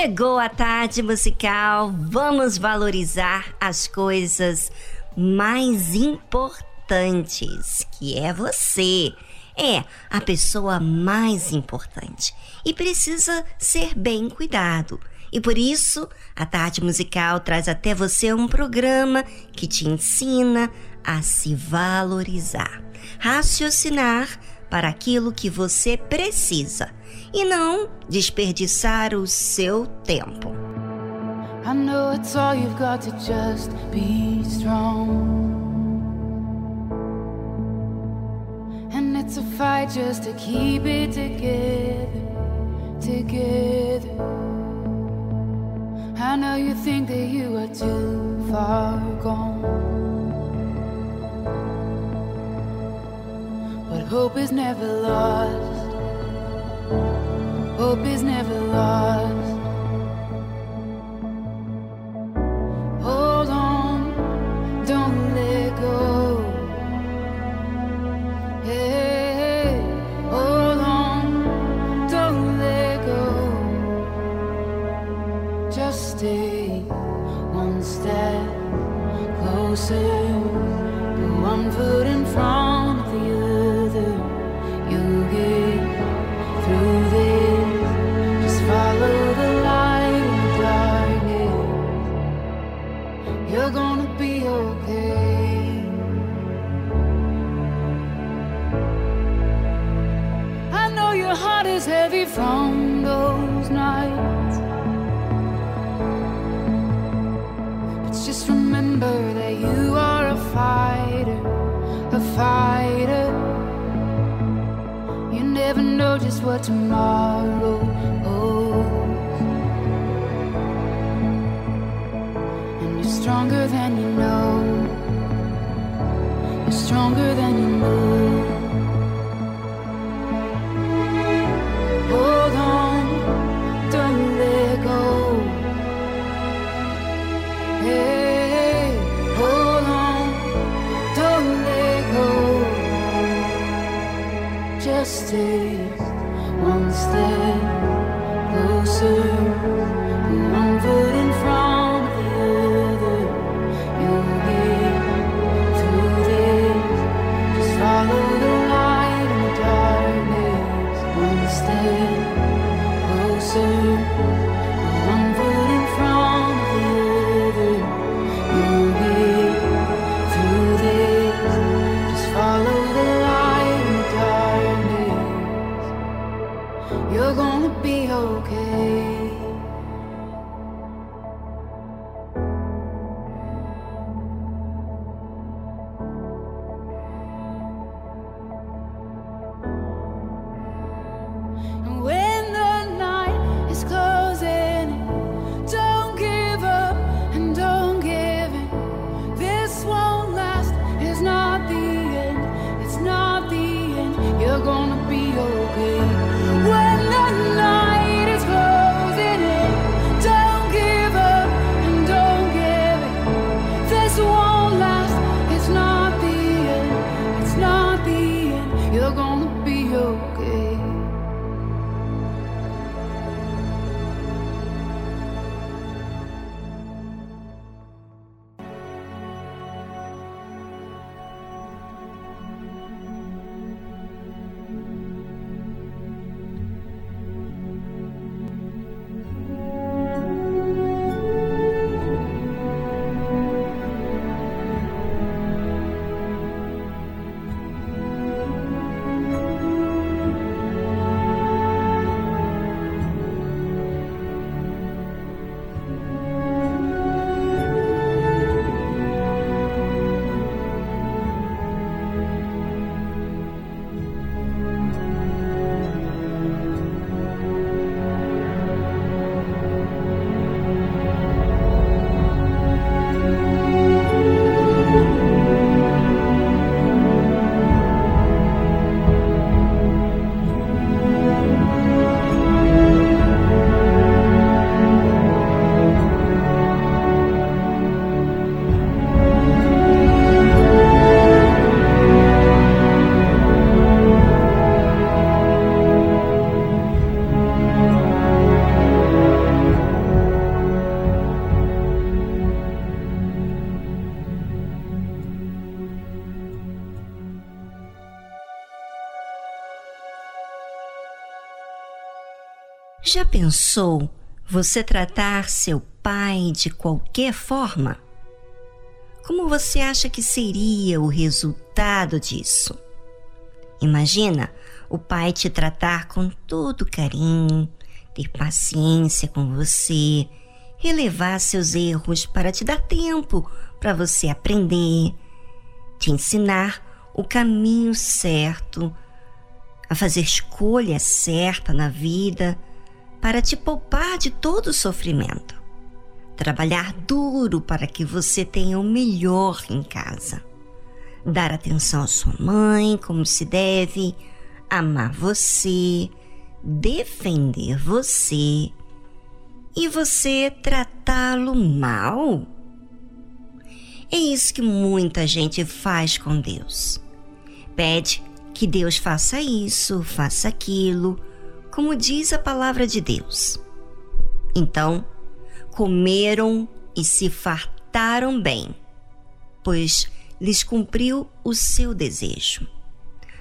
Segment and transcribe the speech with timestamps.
[0.00, 4.70] Chegou a tarde musical, vamos valorizar as coisas
[5.16, 9.12] mais importantes, que é você.
[9.56, 12.32] É a pessoa mais importante
[12.64, 15.00] e precisa ser bem cuidado.
[15.32, 20.70] E por isso, a tarde musical traz até você um programa que te ensina
[21.02, 22.84] a se valorizar,
[23.18, 24.28] raciocinar
[24.70, 26.96] para aquilo que você precisa
[27.32, 30.48] e não desperdiçar o seu tempo.
[31.64, 35.36] I know it's all you've got to just be strong.
[38.90, 42.08] And it's a fight just to keep it together,
[43.00, 44.08] together.
[46.20, 49.62] I know you think that you are too far gone.
[53.90, 55.87] But hope is never lost.
[56.88, 59.58] Hope is never lost.
[63.02, 63.96] Hold on,
[64.86, 66.42] don't let go.
[68.64, 69.80] Hey,
[70.30, 71.22] hold on,
[72.08, 73.24] don't let go.
[75.70, 76.80] Just stay
[77.52, 78.48] one step
[79.40, 80.22] closer,
[81.52, 82.17] one foot in
[102.08, 104.56] heavy from those nights.
[108.02, 111.40] But just remember that you are a fighter,
[112.18, 113.28] a fighter.
[115.34, 117.76] You never know just what tomorrow
[118.24, 119.40] holds.
[122.82, 124.48] And you're stronger than you know.
[126.62, 128.37] You're stronger than you know.
[146.92, 147.60] Step
[148.50, 149.37] closer,
[313.48, 314.10] pensou
[314.46, 317.96] você tratar seu pai de qualquer forma?
[319.26, 322.78] Como você acha que seria o resultado disso?
[323.80, 324.52] Imagina
[324.90, 327.66] o pai te tratar com todo carinho,
[328.14, 330.28] ter paciência com você,
[330.76, 333.50] relevar seus erros para te dar tempo
[333.80, 335.14] para você aprender,
[335.98, 338.94] te ensinar o caminho certo,
[339.88, 342.58] a fazer escolha certa na vida
[343.20, 345.60] para te poupar de todo o sofrimento.
[346.36, 350.42] Trabalhar duro para que você tenha o melhor em casa.
[351.26, 354.14] Dar atenção à sua mãe como se deve,
[354.70, 356.08] amar você,
[356.62, 358.70] defender você
[359.76, 362.46] e você tratá-lo mal.
[364.10, 367.00] É isso que muita gente faz com Deus.
[367.76, 368.22] Pede
[368.54, 371.20] que Deus faça isso, faça aquilo,
[371.78, 373.56] como diz a palavra de Deus.
[374.52, 375.04] Então,
[375.70, 378.74] comeram e se fartaram bem,
[379.62, 382.66] pois lhes cumpriu o seu desejo.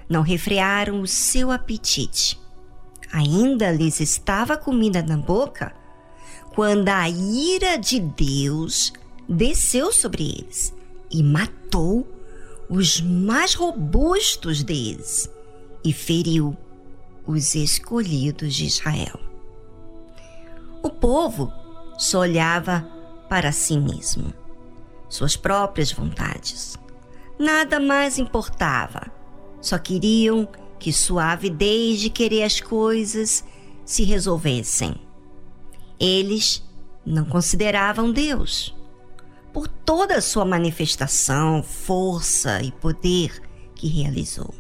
[0.08, 2.40] Não refrearam o seu apetite.
[3.12, 5.74] Ainda lhes estava comida na boca
[6.54, 8.94] quando a ira de Deus
[9.28, 10.72] desceu sobre eles
[11.10, 12.08] e matou
[12.70, 15.28] os mais robustos deles
[15.84, 16.56] e feriu
[17.28, 19.20] os escolhidos de Israel.
[20.82, 21.52] O povo
[21.98, 22.88] só olhava
[23.30, 24.34] para si mesmo,
[25.10, 26.78] suas próprias vontades.
[27.38, 29.12] Nada mais importava.
[29.62, 30.48] Só queriam
[30.80, 33.44] que sua avidez de querer as coisas
[33.84, 34.96] se resolvessem.
[36.00, 36.64] Eles
[37.06, 38.76] não consideravam Deus.
[39.52, 43.42] Por toda a sua manifestação, força e poder
[43.76, 44.54] que realizou.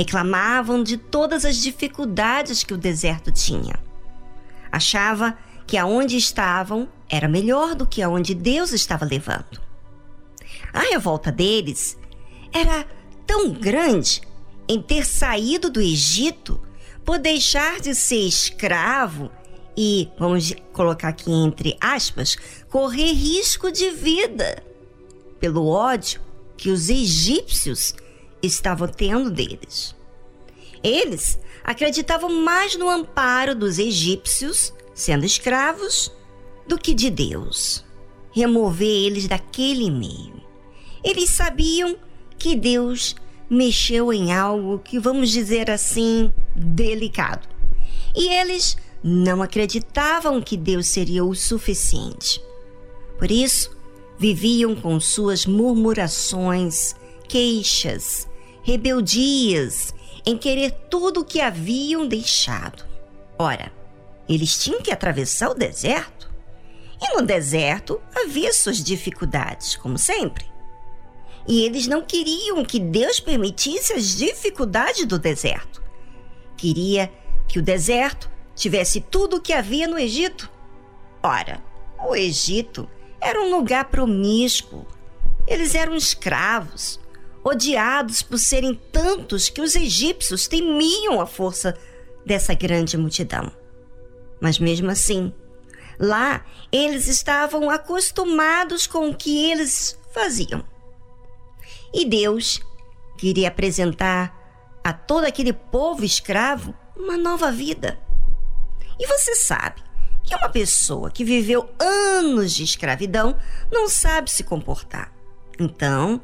[0.00, 3.78] Reclamavam de todas as dificuldades que o deserto tinha.
[4.72, 9.60] Achava que aonde estavam era melhor do que aonde Deus estava levando.
[10.72, 11.98] A revolta deles
[12.50, 12.86] era
[13.26, 14.22] tão grande
[14.66, 16.58] em ter saído do Egito
[17.04, 19.30] por deixar de ser escravo
[19.76, 22.38] e, vamos colocar aqui entre aspas,
[22.70, 24.64] correr risco de vida
[25.38, 26.22] pelo ódio
[26.56, 27.94] que os egípcios
[28.42, 29.94] estavam tendo deles.
[30.82, 36.12] Eles acreditavam mais no amparo dos egípcios, sendo escravos,
[36.66, 37.84] do que de Deus.
[38.32, 40.40] Remover eles daquele meio.
[41.02, 41.96] Eles sabiam
[42.38, 43.14] que Deus
[43.48, 47.48] mexeu em algo que, vamos dizer assim, delicado.
[48.14, 52.40] E eles não acreditavam que Deus seria o suficiente.
[53.18, 53.76] Por isso,
[54.18, 56.94] viviam com suas murmurações,
[57.26, 58.28] queixas,
[58.70, 59.92] rebeldias
[60.24, 62.84] em querer tudo o que haviam deixado.
[63.36, 63.72] Ora,
[64.28, 66.30] eles tinham que atravessar o deserto.
[67.02, 70.44] E no deserto havia suas dificuldades, como sempre.
[71.48, 75.82] E eles não queriam que Deus permitisse as dificuldades do deserto.
[76.56, 77.10] Queria
[77.48, 80.48] que o deserto tivesse tudo o que havia no Egito.
[81.22, 81.60] Ora,
[82.06, 82.88] o Egito
[83.20, 84.86] era um lugar promíscuo.
[85.46, 87.00] Eles eram escravos,
[87.44, 91.76] odiados por serem tantos que os egípcios temiam a força
[92.24, 93.50] dessa grande multidão.
[94.40, 95.32] Mas mesmo assim,
[95.98, 100.64] lá eles estavam acostumados com o que eles faziam.
[101.92, 102.60] E Deus
[103.18, 104.38] queria apresentar
[104.82, 107.98] a todo aquele povo escravo uma nova vida.
[108.98, 109.82] E você sabe
[110.22, 113.36] que uma pessoa que viveu anos de escravidão
[113.70, 115.12] não sabe se comportar.
[115.58, 116.20] Então,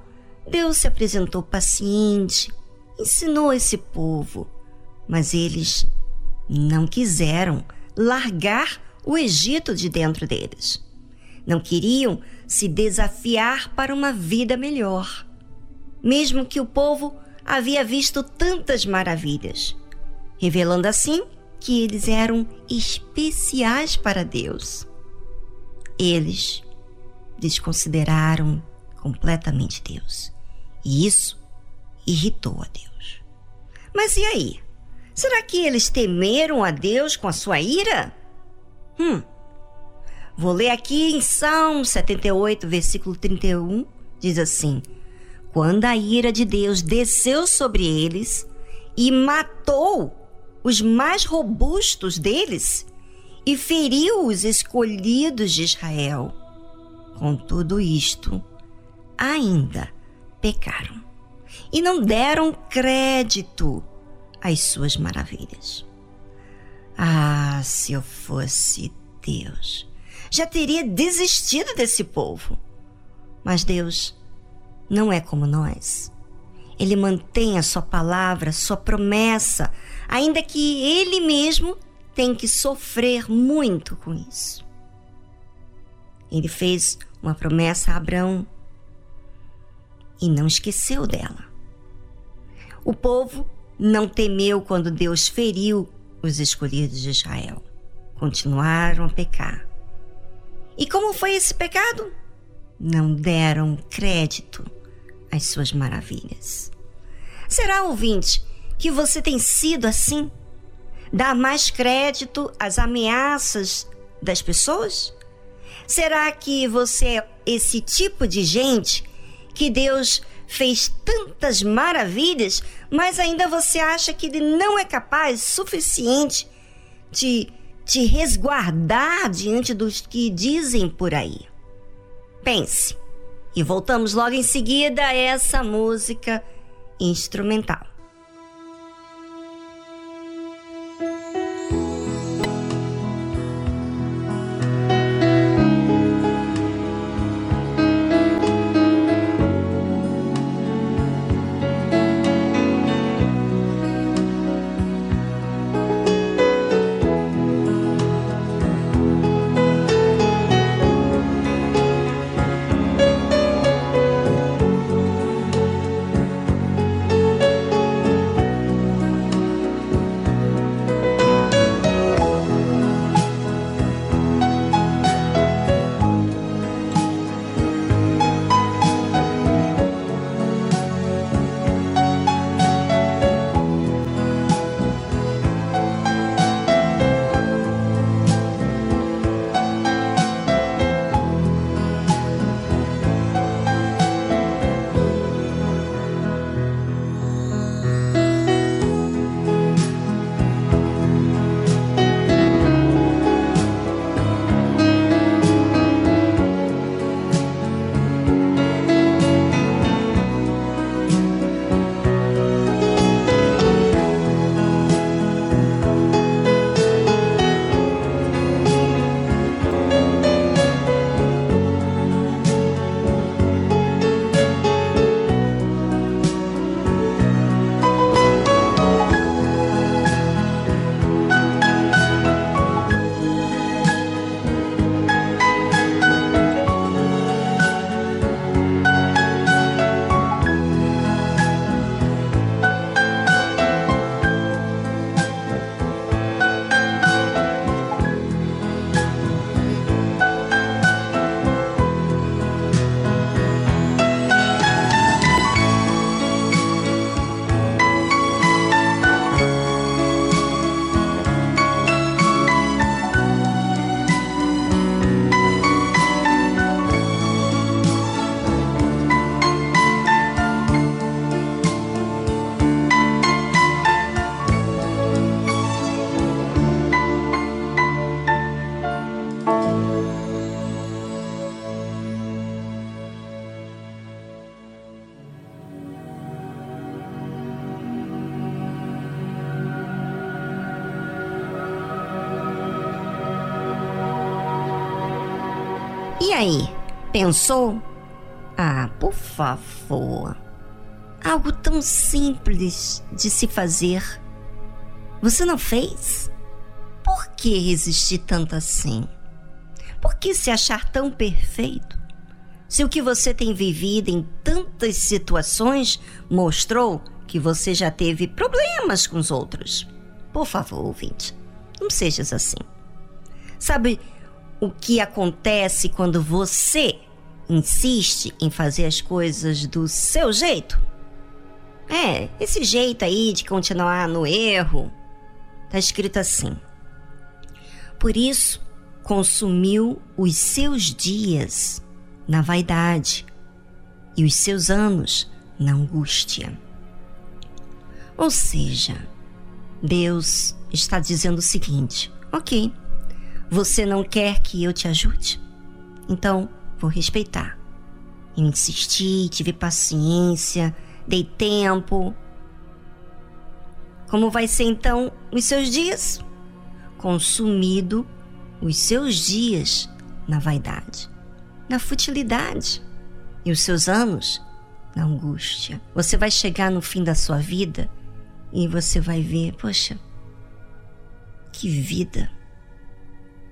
[0.48, 2.52] Deus se apresentou paciente,
[2.98, 4.48] ensinou esse povo,
[5.08, 5.86] mas eles
[6.48, 7.64] não quiseram
[7.96, 10.84] largar o Egito de dentro deles.
[11.46, 15.26] Não queriam se desafiar para uma vida melhor.
[16.02, 19.76] Mesmo que o povo havia visto tantas maravilhas,
[20.38, 21.24] revelando assim
[21.58, 24.86] que eles eram especiais para Deus.
[25.98, 26.62] Eles
[27.38, 28.62] desconsideraram
[29.00, 30.35] completamente Deus.
[30.86, 31.36] E isso
[32.06, 33.20] irritou a Deus.
[33.92, 34.60] Mas e aí?
[35.12, 38.14] Será que eles temeram a Deus com a sua ira?
[38.96, 39.20] Hum.
[40.38, 43.84] Vou ler aqui em Salmo 78, versículo 31,
[44.20, 44.80] diz assim:
[45.52, 48.46] Quando a ira de Deus desceu sobre eles
[48.96, 50.14] e matou
[50.62, 52.86] os mais robustos deles
[53.44, 56.32] e feriu os escolhidos de Israel.
[57.18, 58.44] Com tudo isto,
[59.18, 59.95] ainda
[60.46, 61.02] pecaram
[61.72, 63.82] e não deram crédito
[64.40, 65.84] às suas maravilhas.
[66.96, 69.88] Ah, se eu fosse Deus,
[70.30, 72.56] já teria desistido desse povo.
[73.42, 74.16] Mas Deus
[74.88, 76.12] não é como nós.
[76.78, 79.72] Ele mantém a sua palavra, sua promessa,
[80.08, 81.76] ainda que ele mesmo
[82.14, 84.64] tem que sofrer muito com isso.
[86.30, 88.46] Ele fez uma promessa a Abraão
[90.20, 91.44] e não esqueceu dela.
[92.84, 95.88] O povo não temeu quando Deus feriu
[96.22, 97.62] os escolhidos de Israel.
[98.18, 99.66] Continuaram a pecar.
[100.78, 102.12] E como foi esse pecado?
[102.78, 104.64] Não deram crédito
[105.30, 106.70] às suas maravilhas.
[107.48, 108.42] Será, ouvinte,
[108.78, 110.30] que você tem sido assim?
[111.12, 113.88] Dar mais crédito às ameaças
[114.22, 115.14] das pessoas?
[115.86, 119.04] Será que você é esse tipo de gente
[119.56, 126.46] que Deus fez tantas maravilhas, mas ainda você acha que ele não é capaz suficiente
[127.10, 127.48] de
[127.84, 131.40] te resguardar diante dos que dizem por aí?
[132.44, 132.96] Pense.
[133.54, 136.44] E voltamos logo em seguida a essa música
[137.00, 137.95] instrumental.
[297.16, 297.82] Pensou?
[298.58, 300.36] Ah, por favor.
[301.24, 304.20] Algo tão simples de se fazer.
[305.22, 306.30] Você não fez?
[307.02, 309.08] Por que resistir tanto assim?
[309.98, 311.98] Por que se achar tão perfeito?
[312.68, 315.98] Se o que você tem vivido em tantas situações
[316.28, 319.88] mostrou que você já teve problemas com os outros.
[320.34, 321.34] Por favor, ouvinte,
[321.80, 322.58] não sejas assim.
[323.58, 323.98] Sabe
[324.60, 327.05] o que acontece quando você
[327.48, 330.80] insiste em fazer as coisas do seu jeito?
[331.88, 334.90] É, esse jeito aí de continuar no erro.
[335.70, 336.56] Tá escrito assim.
[337.98, 338.60] Por isso,
[339.02, 341.82] consumiu os seus dias
[342.26, 343.24] na vaidade
[344.16, 346.58] e os seus anos na angústia.
[348.16, 348.96] Ou seja,
[349.82, 352.72] Deus está dizendo o seguinte: ok,
[353.50, 355.40] você não quer que eu te ajude?
[356.08, 357.58] Então vou respeitar.
[358.36, 360.74] Eu insisti, tive paciência,
[361.06, 362.14] dei tempo.
[364.08, 366.20] Como vai ser então os seus dias?
[366.98, 368.06] Consumido
[368.60, 369.88] os seus dias
[370.26, 371.08] na vaidade,
[371.68, 372.82] na futilidade
[373.44, 374.42] e os seus anos
[374.94, 375.80] na angústia.
[375.94, 377.88] Você vai chegar no fim da sua vida
[378.52, 379.98] e você vai ver, poxa,
[381.52, 382.30] que vida.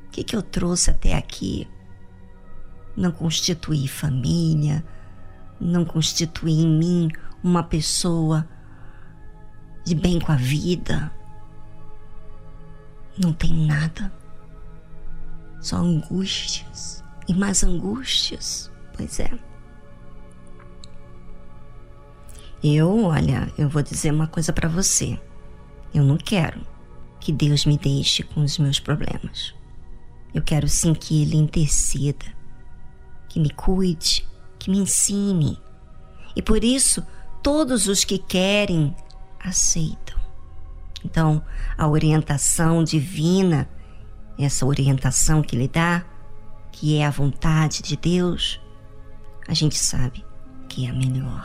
[0.07, 1.69] O que, que eu trouxe até aqui?
[2.97, 4.85] Não constituí família,
[5.61, 7.11] não constituí em mim
[7.43, 8.49] uma pessoa
[9.85, 11.11] de bem com a vida.
[13.19, 14.13] Não tem nada.
[15.61, 18.71] Só angústias e mais angústias.
[18.97, 19.31] Pois é.
[22.63, 25.21] Eu, olha, eu vou dizer uma coisa para você.
[25.93, 26.67] Eu não quero
[27.21, 29.55] que Deus me deixe com os meus problemas.
[30.33, 32.27] Eu quero sim que Ele interceda,
[33.35, 34.25] que me cuide,
[34.61, 35.61] que me ensine.
[36.37, 37.05] E por isso,
[37.43, 38.95] todos os que querem
[39.41, 40.17] aceitam.
[41.05, 41.45] Então,
[41.77, 43.69] a orientação divina,
[44.39, 46.05] essa orientação que Ele dá,
[46.71, 48.61] que é a vontade de Deus,
[49.49, 50.25] a gente sabe
[50.69, 51.45] que é a melhor.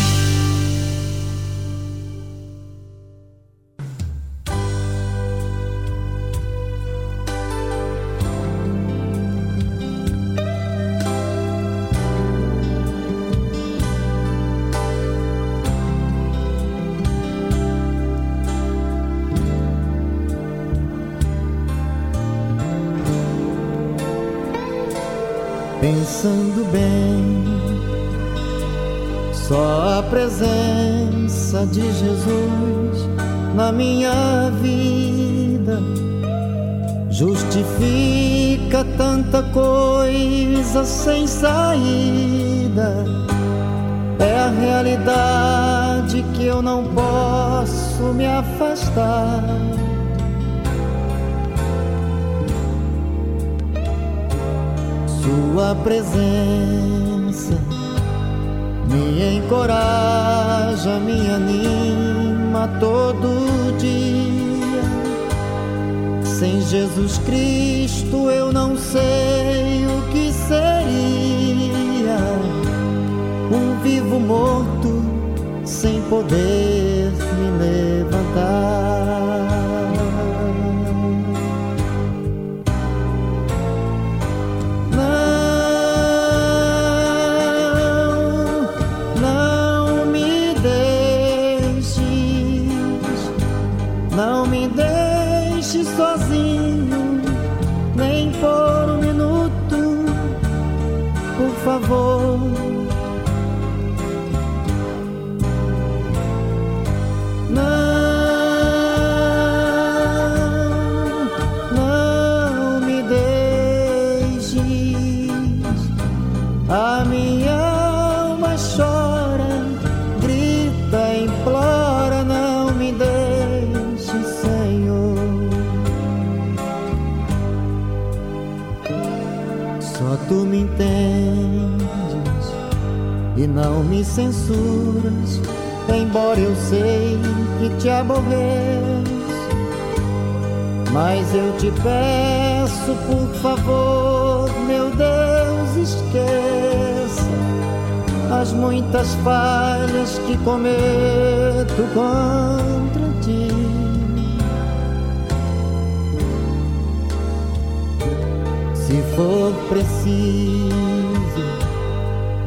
[25.91, 27.43] pensando bem.
[29.33, 33.09] Só a presença de Jesus
[33.53, 35.79] na minha vida
[37.09, 43.03] justifica tanta coisa sem saída.
[44.19, 49.43] É a realidade que eu não posso me afastar.
[55.21, 57.53] Sua presença
[58.89, 64.81] me encoraja, me anima todo dia.
[66.23, 72.17] Sem Jesus Cristo eu não sei o que seria.
[73.51, 75.03] Um vivo morto
[75.65, 79.00] sem poder me levantar.
[101.63, 102.20] favor.
[133.51, 135.41] Não me censuras,
[135.89, 137.19] embora eu sei
[137.59, 139.11] que te aborreço.
[140.91, 147.31] Mas eu te peço, por favor, meu Deus, esqueça
[148.41, 153.49] as muitas falhas que cometo contra ti.
[158.73, 161.00] Se for preciso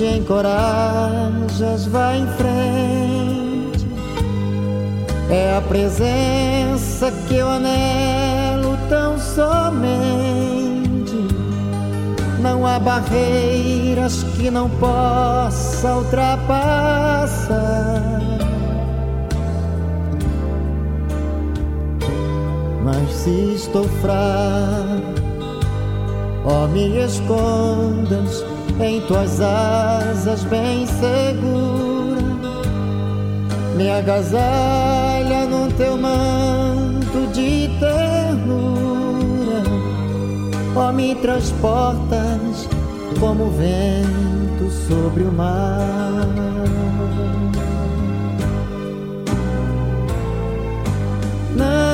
[0.00, 3.86] Te encorajas, vai em frente.
[5.28, 9.90] É a presença que eu anelo tão somente.
[12.40, 16.60] Não há barreiras que não possa ultrapassar.
[22.92, 25.22] Mas se estou fraco,
[26.44, 28.44] ó, me escondas
[28.80, 32.20] em tuas asas bem segura,
[33.76, 39.62] me agasalha no teu manto de ternura,
[40.74, 42.68] ó me transportas
[43.20, 46.26] como vento sobre o mar.
[51.56, 51.89] Não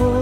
[0.00, 0.21] O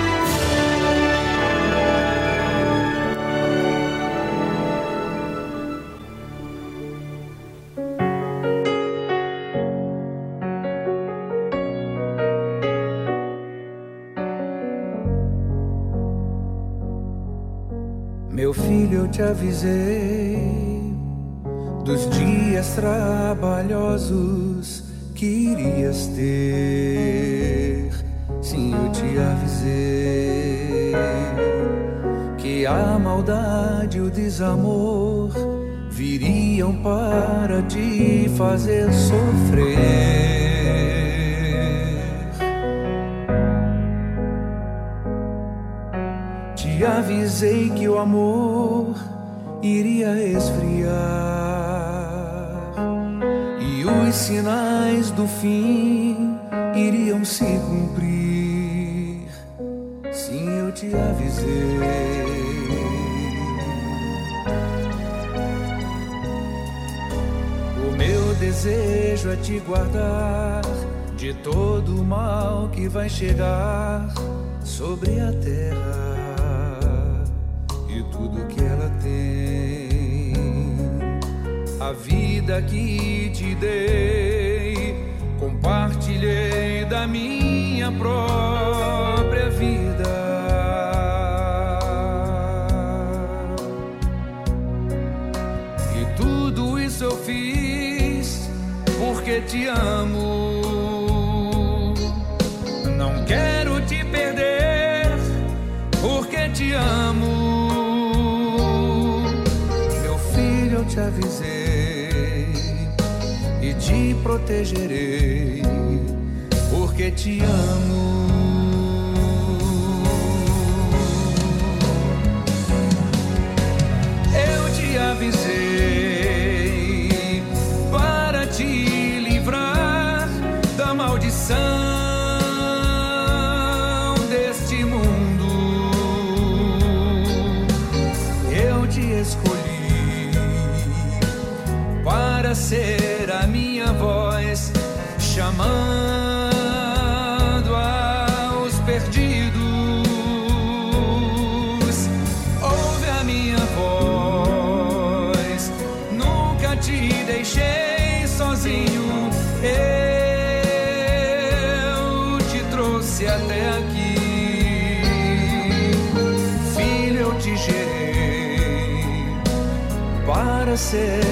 [19.11, 20.95] Te avisei
[21.83, 24.11] dos dias trabalhosos
[25.13, 27.91] que irias ter.
[28.41, 30.93] Sim, eu te avisei
[32.37, 35.29] que a maldade e o desamor
[35.89, 40.21] viriam para te fazer sofrer.
[46.55, 49.00] Te avisei que o amor
[49.61, 50.91] iria esfriar
[53.59, 56.37] e os sinais do fim
[56.75, 59.27] iriam se cumprir.
[60.11, 61.79] Sim, eu te avisei.
[67.87, 70.61] O meu desejo é te guardar
[71.15, 74.07] de todo o mal que vai chegar
[74.63, 76.20] sobre a terra
[81.91, 84.95] A vida que te dei,
[85.37, 90.09] compartilhei da minha própria vida.
[95.99, 98.49] E tudo isso eu fiz
[98.97, 100.63] porque te amo.
[102.95, 105.11] Não quero te perder
[106.01, 107.51] porque te amo.
[110.91, 111.60] Te avisei
[113.91, 115.61] te protegerei
[116.71, 118.21] porque te amo.
[124.33, 125.43] Eu te avisei
[127.91, 130.29] para te livrar
[130.77, 131.91] da maldição
[139.21, 140.31] escolhi
[142.03, 143.00] para ser
[145.41, 145.71] chamando
[147.75, 149.57] aos perdidos.
[152.61, 155.71] Ouve a minha voz,
[156.11, 159.31] nunca te deixei sozinho.
[159.63, 159.97] Eu
[162.51, 164.17] te trouxe até aqui,
[166.75, 169.25] filho, eu te gerei
[170.27, 171.30] para ser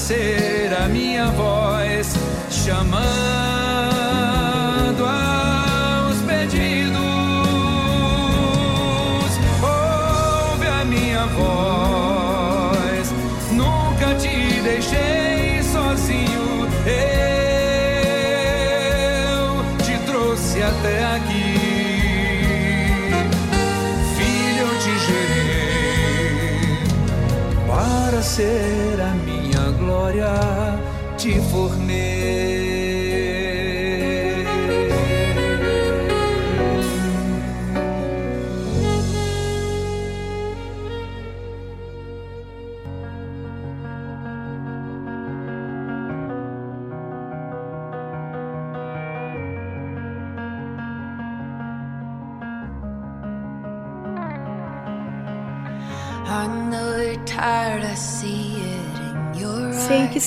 [0.00, 2.14] ser a minha voz
[2.50, 3.04] chamando
[5.04, 7.00] aos pedidos.
[9.62, 13.12] Ouve a minha voz,
[13.52, 16.66] nunca te deixei sozinho.
[16.86, 17.02] Eu
[19.84, 21.54] te trouxe até aqui,
[24.16, 26.78] filho, eu te gerei
[27.68, 28.69] para ser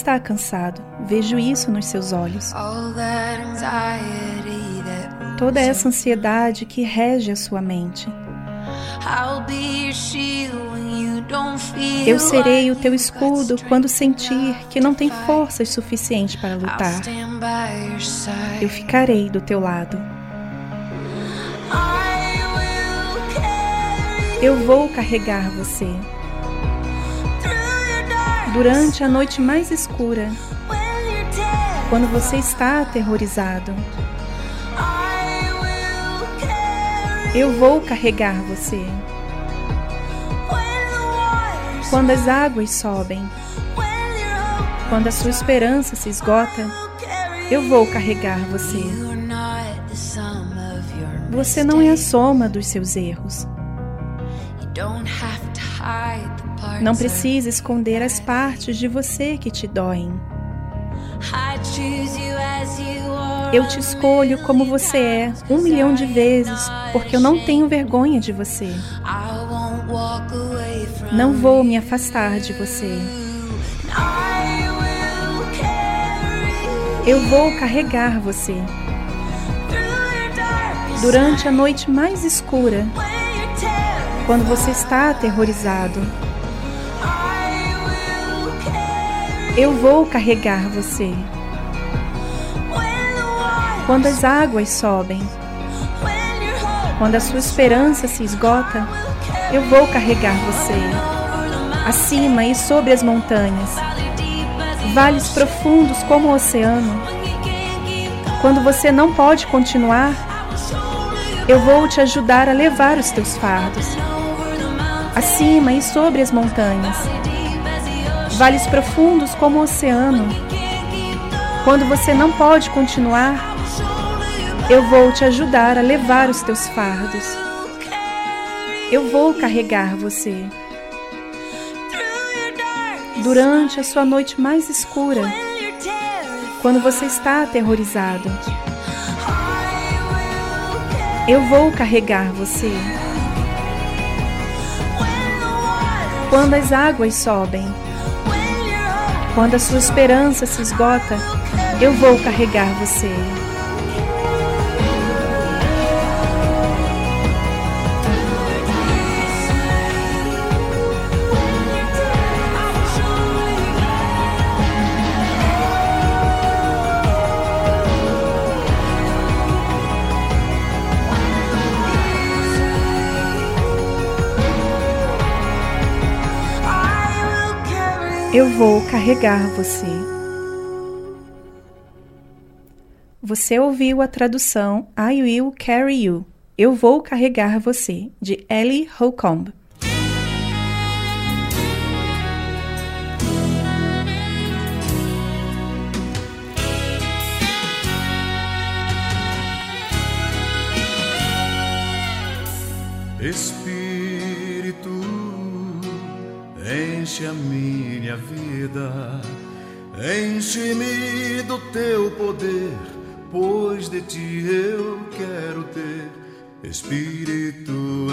[0.04, 0.82] está cansado.
[1.06, 2.54] Vejo isso nos seus olhos.
[5.38, 8.08] Toda essa ansiedade que rege a sua mente.
[12.06, 17.02] Eu serei o teu escudo quando sentir que não tem forças suficientes para lutar.
[18.62, 19.98] Eu ficarei do teu lado.
[24.42, 25.88] Eu vou carregar você.
[28.54, 30.30] Durante a noite mais escura,
[31.90, 33.74] quando você está aterrorizado,
[37.34, 38.86] eu vou carregar você.
[41.90, 43.28] Quando as águas sobem,
[44.88, 46.70] quando a sua esperança se esgota,
[47.50, 48.84] eu vou carregar você.
[51.32, 53.48] Você não é a soma dos seus erros.
[56.84, 60.12] Não precisa esconder as partes de você que te doem.
[63.54, 66.60] Eu te escolho como você é, um milhão de vezes,
[66.92, 68.76] porque eu não tenho vergonha de você.
[71.14, 73.00] Não vou me afastar de você.
[77.08, 78.56] Eu vou carregar você.
[81.00, 82.86] Durante a noite mais escura,
[84.26, 86.02] quando você está aterrorizado,
[89.56, 91.14] eu vou carregar você.
[93.86, 95.22] Quando as águas sobem,
[96.98, 98.88] quando a sua esperança se esgota,
[99.52, 100.80] eu vou carregar você.
[101.88, 103.70] Acima e sobre as montanhas,
[104.96, 107.02] vales profundos como o oceano.
[108.42, 110.14] Quando você não pode continuar,
[111.48, 113.86] eu vou te ajudar a levar os teus fardos.
[115.16, 116.98] Acima e sobre as montanhas,
[118.36, 120.28] vales profundos como o oceano.
[121.64, 123.36] Quando você não pode continuar,
[124.70, 127.26] eu vou te ajudar a levar os teus fardos.
[128.92, 130.46] Eu vou carregar você.
[133.24, 135.22] Durante a sua noite mais escura,
[136.62, 138.30] quando você está aterrorizado,
[141.28, 142.72] eu vou carregar você.
[146.30, 147.66] Quando as águas sobem,
[149.34, 151.18] quando a sua esperança se esgota,
[151.82, 153.12] eu vou carregar você.
[178.36, 179.86] Eu vou carregar você.
[183.22, 186.26] Você ouviu a tradução I Will Carry You.
[186.58, 189.54] Eu vou carregar você, de Ellie Holcomb.
[207.04, 209.20] Enche a minha vida,
[210.00, 212.72] enche-me do teu poder,
[213.30, 216.10] pois de ti eu quero ter.
[216.64, 218.08] Espírito,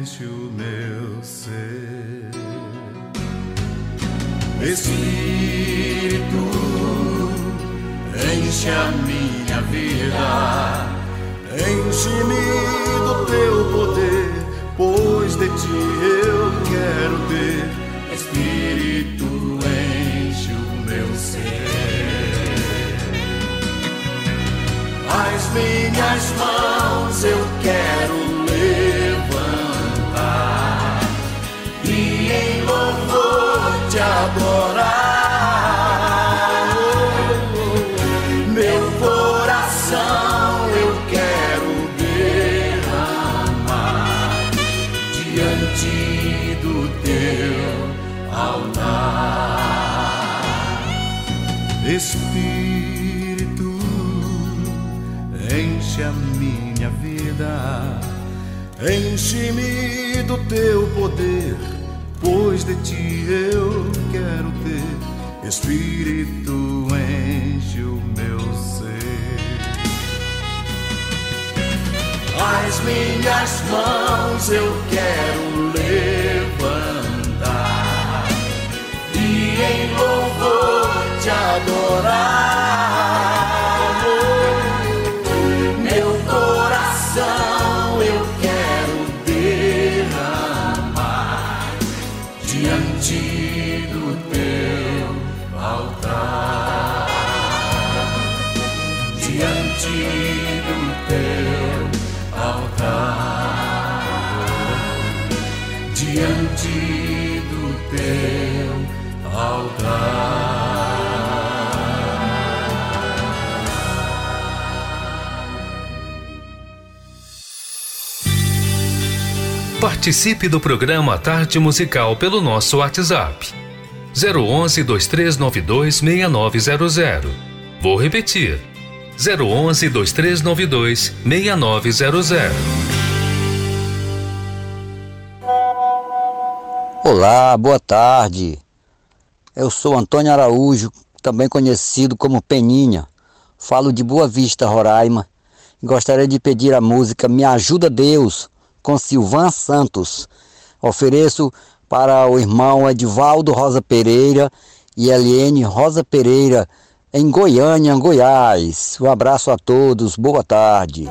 [0.00, 2.30] enche o meu ser.
[4.62, 6.38] Espírito,
[8.14, 10.86] enche a minha vida,
[11.52, 12.44] enche-me
[13.08, 14.30] do teu poder,
[14.76, 17.79] pois de ti eu quero ter.
[18.20, 19.24] Espírito,
[19.64, 21.40] enche o meu ser.
[25.08, 28.44] As minhas mãos eu quero
[29.24, 30.20] levantar
[31.82, 34.79] e em louvor te adorar.
[58.82, 61.54] Enche-me do teu poder,
[62.18, 64.80] pois de ti eu quero ter.
[65.46, 69.36] Espírito, enche o meu ser.
[72.40, 75.72] As minhas mãos eu quero
[76.54, 77.44] levantar
[79.14, 80.88] e em louvor
[81.20, 82.69] te adorar.
[106.12, 110.90] Diante do teu altar.
[119.80, 123.54] Participe do programa Tarde Musical pelo nosso WhatsApp.
[124.12, 127.30] 011 2392 6900.
[127.80, 128.58] Vou repetir.
[129.16, 132.79] 011 2392 6900.
[137.12, 138.56] Olá, boa tarde.
[139.56, 143.04] Eu sou Antônio Araújo, também conhecido como Peninha.
[143.58, 145.26] Falo de Boa Vista, Roraima.
[145.82, 148.48] Gostaria de pedir a música Me Ajuda Deus,
[148.80, 150.28] com Silvan Santos.
[150.80, 151.52] Ofereço
[151.88, 154.48] para o irmão Edivaldo Rosa Pereira
[154.96, 156.68] e Eliane Rosa Pereira,
[157.12, 158.96] em Goiânia, Goiás.
[159.00, 161.10] Um abraço a todos, boa tarde.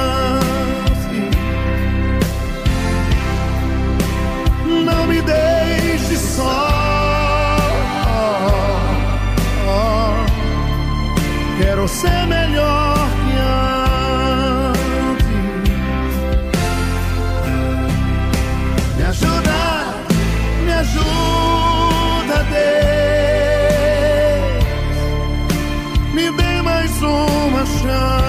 [5.11, 6.67] Me deixe só.
[11.59, 13.33] Quero ser melhor que
[14.69, 15.27] antes.
[18.97, 19.61] Me ajuda,
[20.65, 22.75] me ajuda, Deus.
[26.15, 28.20] Me dê mais uma chance.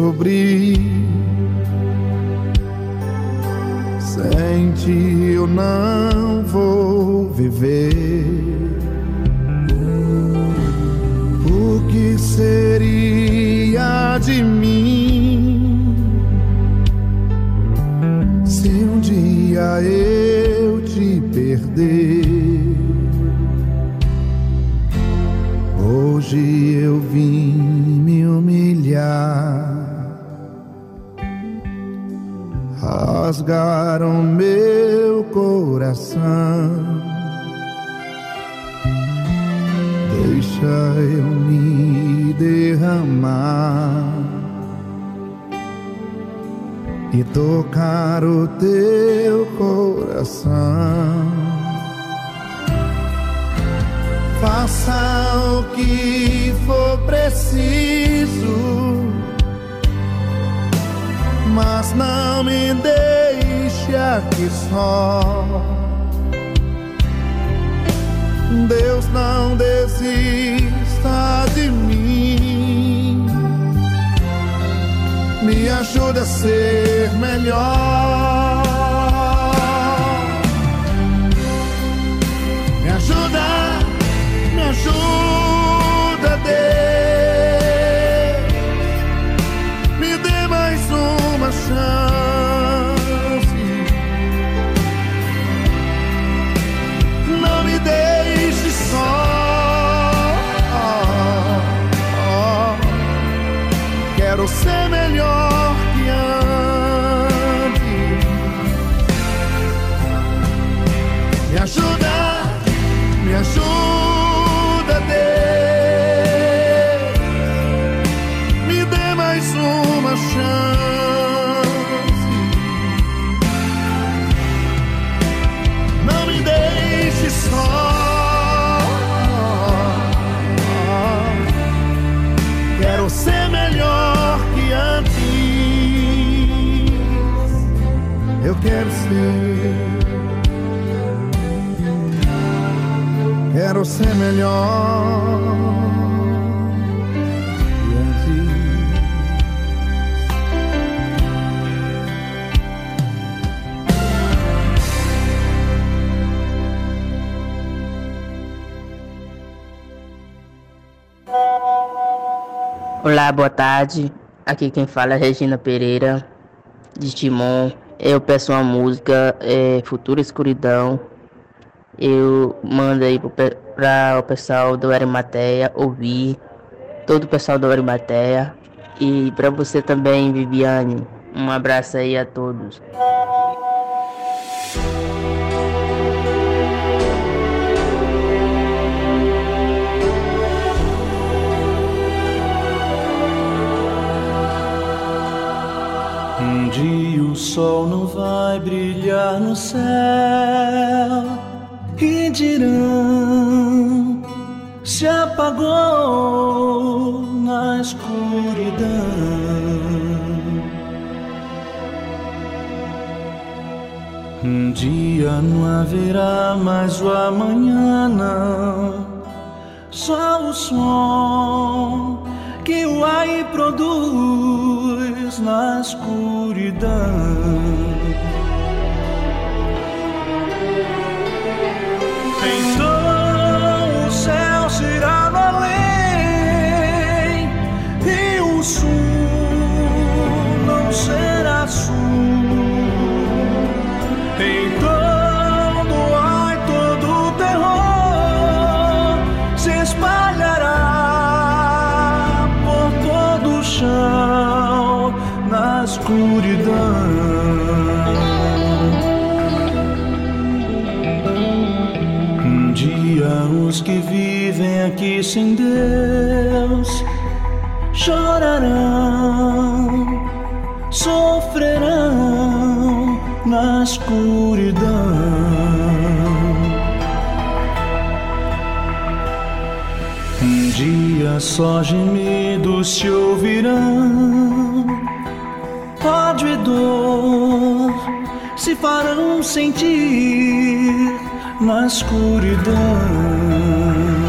[0.00, 0.89] Descobri.
[33.30, 36.20] Rasgaram meu coração.
[40.10, 40.66] Deixa
[40.98, 44.02] eu me derramar
[47.12, 50.50] e tocar o teu coração.
[54.40, 56.19] Faça o que
[64.48, 65.44] só.
[68.68, 73.26] Deus não desista de mim.
[75.42, 78.39] Me ajuda a ser melhor.
[143.62, 145.38] Quero ser melhor
[148.00, 148.48] antes.
[163.04, 164.10] Olá, boa tarde.
[164.46, 166.26] Aqui quem fala é Regina Pereira,
[166.98, 167.72] de Timon.
[167.98, 170.98] Eu peço uma música, é, Futura Escuridão.
[172.00, 176.38] Eu mando aí para o pessoal do Arimateia ouvir,
[177.06, 178.54] todo o pessoal do Arimateia.
[178.98, 181.06] E para você também, Viviane.
[181.36, 182.80] Um abraço aí a todos.
[196.40, 199.80] Um dia o sol não vai brilhar no céu
[202.04, 204.22] e dirão
[204.82, 205.62] se apagou
[207.44, 208.88] na escuridão.
[214.42, 219.06] Um dia não haverá mais o amanhã, não.
[219.90, 222.24] Só o som
[222.64, 226.88] que o ar produz na escuridão.
[238.60, 238.88] O sul
[240.66, 241.94] não será sul.
[244.38, 249.16] Então do ar todo o terror
[249.56, 250.76] se espalhará
[252.64, 255.14] por todo o chão
[255.48, 256.74] na escuridão.
[262.44, 263.32] Um dia
[263.66, 266.09] os que vivem aqui sem Deus
[281.40, 284.84] só gemidos se ouvirão,
[286.04, 287.94] ódio e dor
[288.56, 291.18] se farão sentir
[291.60, 294.19] na escuridão.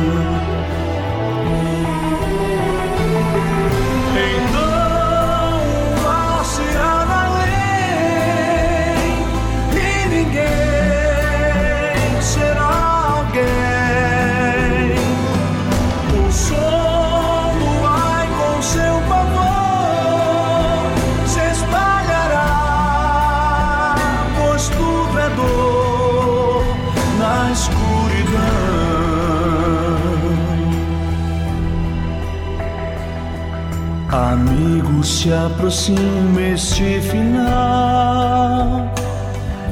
[35.21, 38.91] se aproxima este final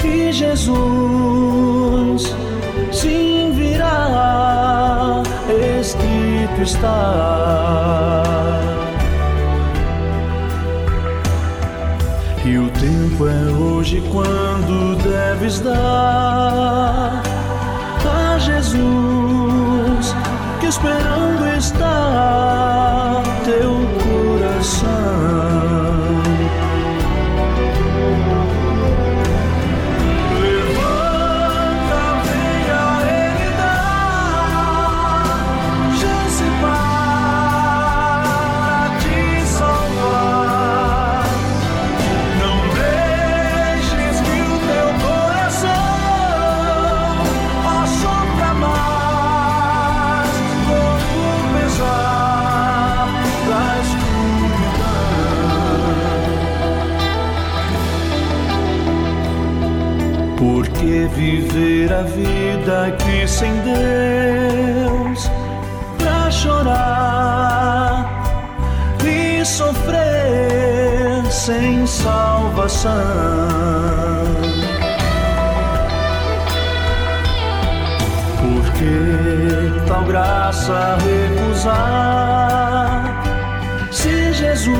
[0.06, 2.36] e Jesus
[2.92, 5.24] sim virá,
[5.82, 6.92] escrito está.
[12.46, 17.24] E o tempo é hoje quando deves dar
[18.06, 20.16] a Jesus
[20.60, 21.09] que espera
[62.00, 65.30] a vida que sem Deus
[65.98, 68.06] pra chorar
[69.04, 72.92] e sofrer sem salvação.
[78.40, 81.84] Por que tal graça recusar
[83.92, 84.80] se Jesus?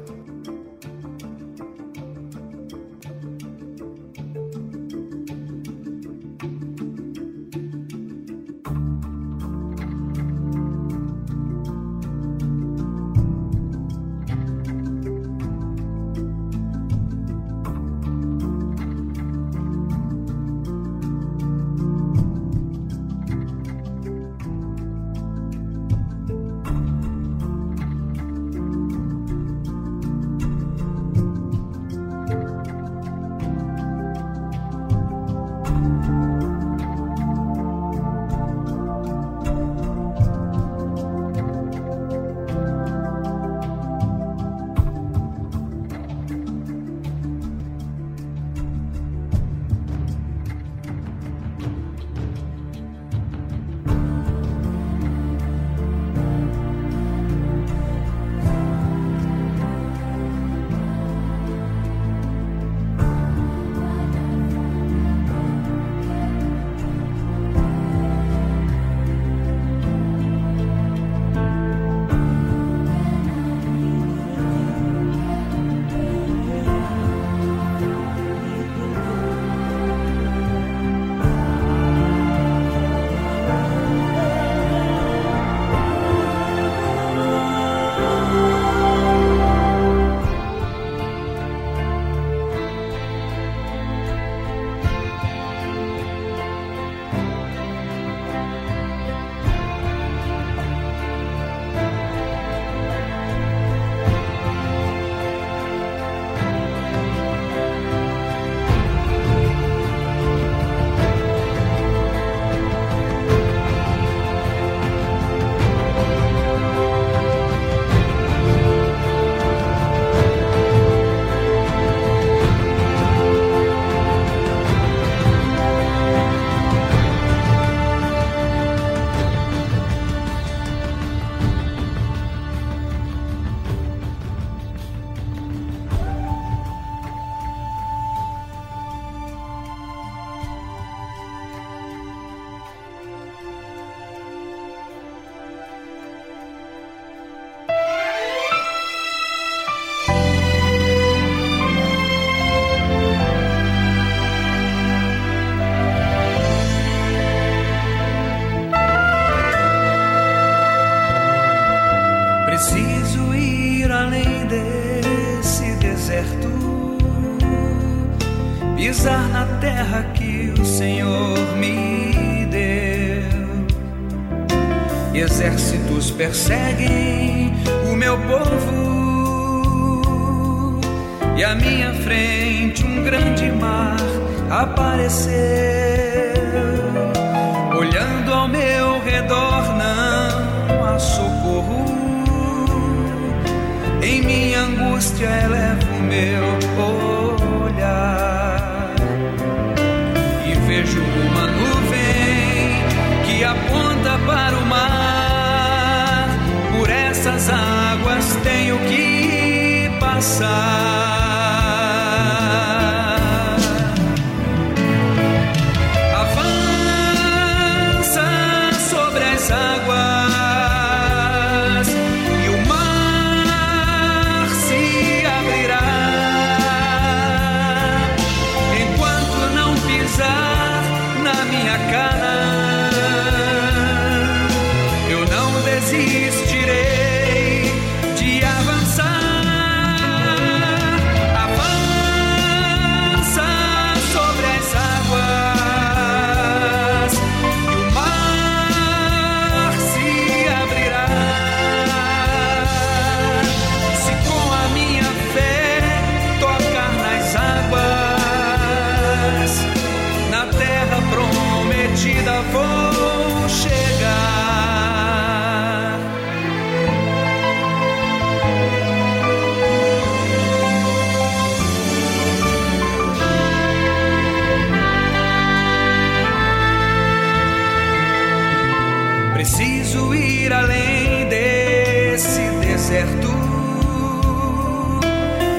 [280.45, 283.29] ir além desse deserto,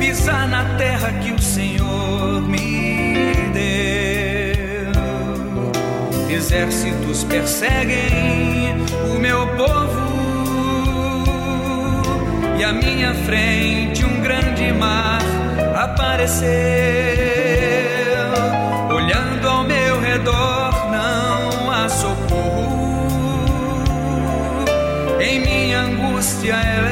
[0.01, 4.93] pisar na terra que o Senhor me deu.
[6.28, 10.12] Exércitos perseguem o meu povo.
[12.59, 15.22] E à minha frente um grande mar
[15.76, 16.49] apareceu,
[18.91, 20.62] olhando ao meu redor
[26.43, 26.91] angústia elevo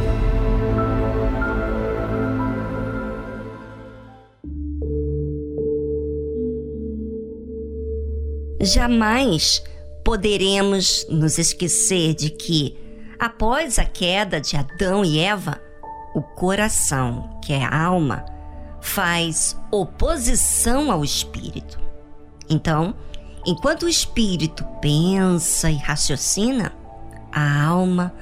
[8.61, 9.63] Jamais
[10.03, 12.77] poderemos nos esquecer de que,
[13.19, 15.59] após a queda de Adão e Eva,
[16.13, 18.23] o coração, que é a alma,
[18.79, 21.79] faz oposição ao espírito.
[22.47, 22.93] Então,
[23.47, 26.71] enquanto o espírito pensa e raciocina,
[27.31, 28.13] a alma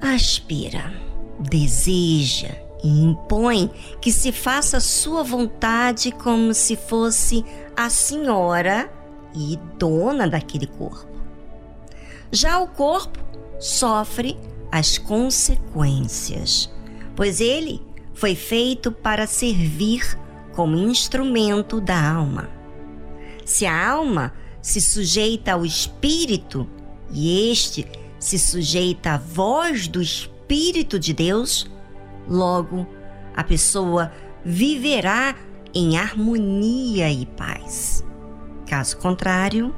[0.00, 0.92] aspira,
[1.38, 2.50] deseja
[2.82, 7.44] e impõe que se faça sua vontade como se fosse
[7.76, 8.90] a senhora
[9.34, 11.12] e dona daquele corpo.
[12.30, 13.18] Já o corpo
[13.58, 14.36] sofre
[14.70, 16.72] as consequências,
[17.14, 17.80] pois ele
[18.14, 20.18] foi feito para servir
[20.52, 22.48] como instrumento da alma.
[23.44, 24.32] Se a alma
[24.62, 26.68] se sujeita ao espírito
[27.10, 27.86] e este
[28.18, 31.70] se sujeita à voz do Espírito de Deus,
[32.26, 32.86] logo
[33.36, 34.10] a pessoa
[34.44, 35.36] viverá
[35.74, 38.04] em harmonia e paz.
[38.74, 39.72] Caso contrário,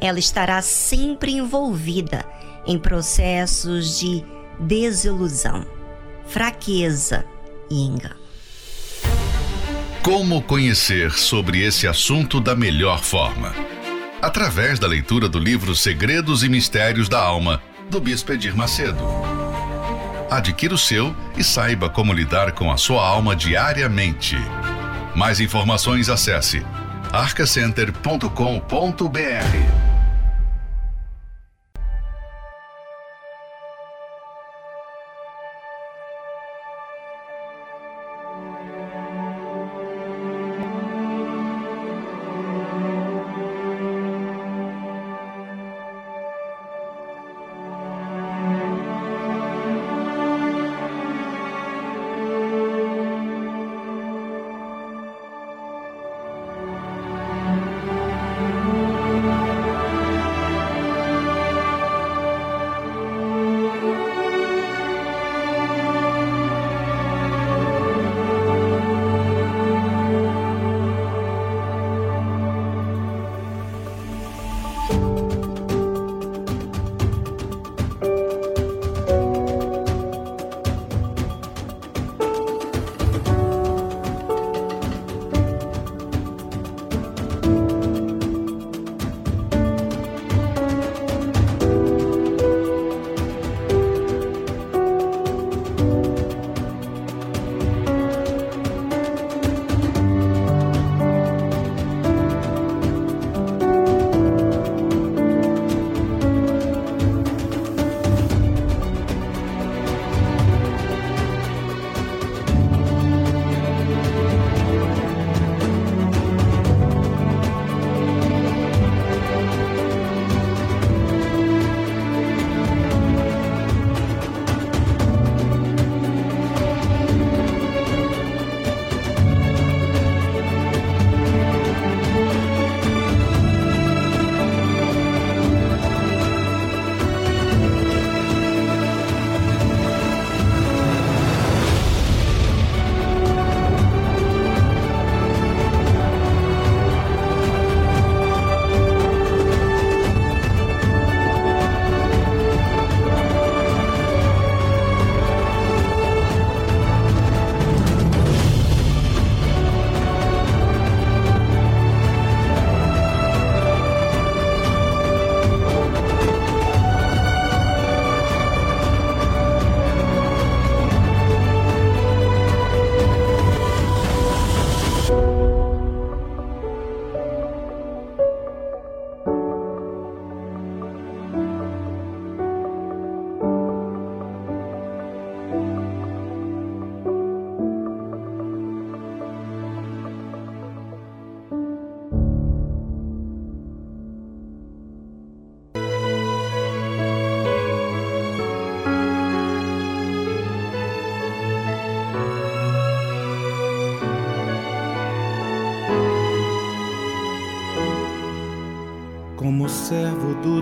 [0.00, 2.26] ela estará sempre envolvida
[2.66, 4.24] em processos de
[4.58, 5.64] desilusão,
[6.26, 7.24] fraqueza
[7.70, 8.16] e engano.
[10.02, 13.54] Como conhecer sobre esse assunto da melhor forma?
[14.20, 19.04] Através da leitura do livro Segredos e Mistérios da Alma, do Bispo Edir Macedo.
[20.28, 24.34] Adquira o seu e saiba como lidar com a sua alma diariamente.
[25.14, 26.60] Mais informações acesse
[27.12, 29.91] arcacenter.com.br.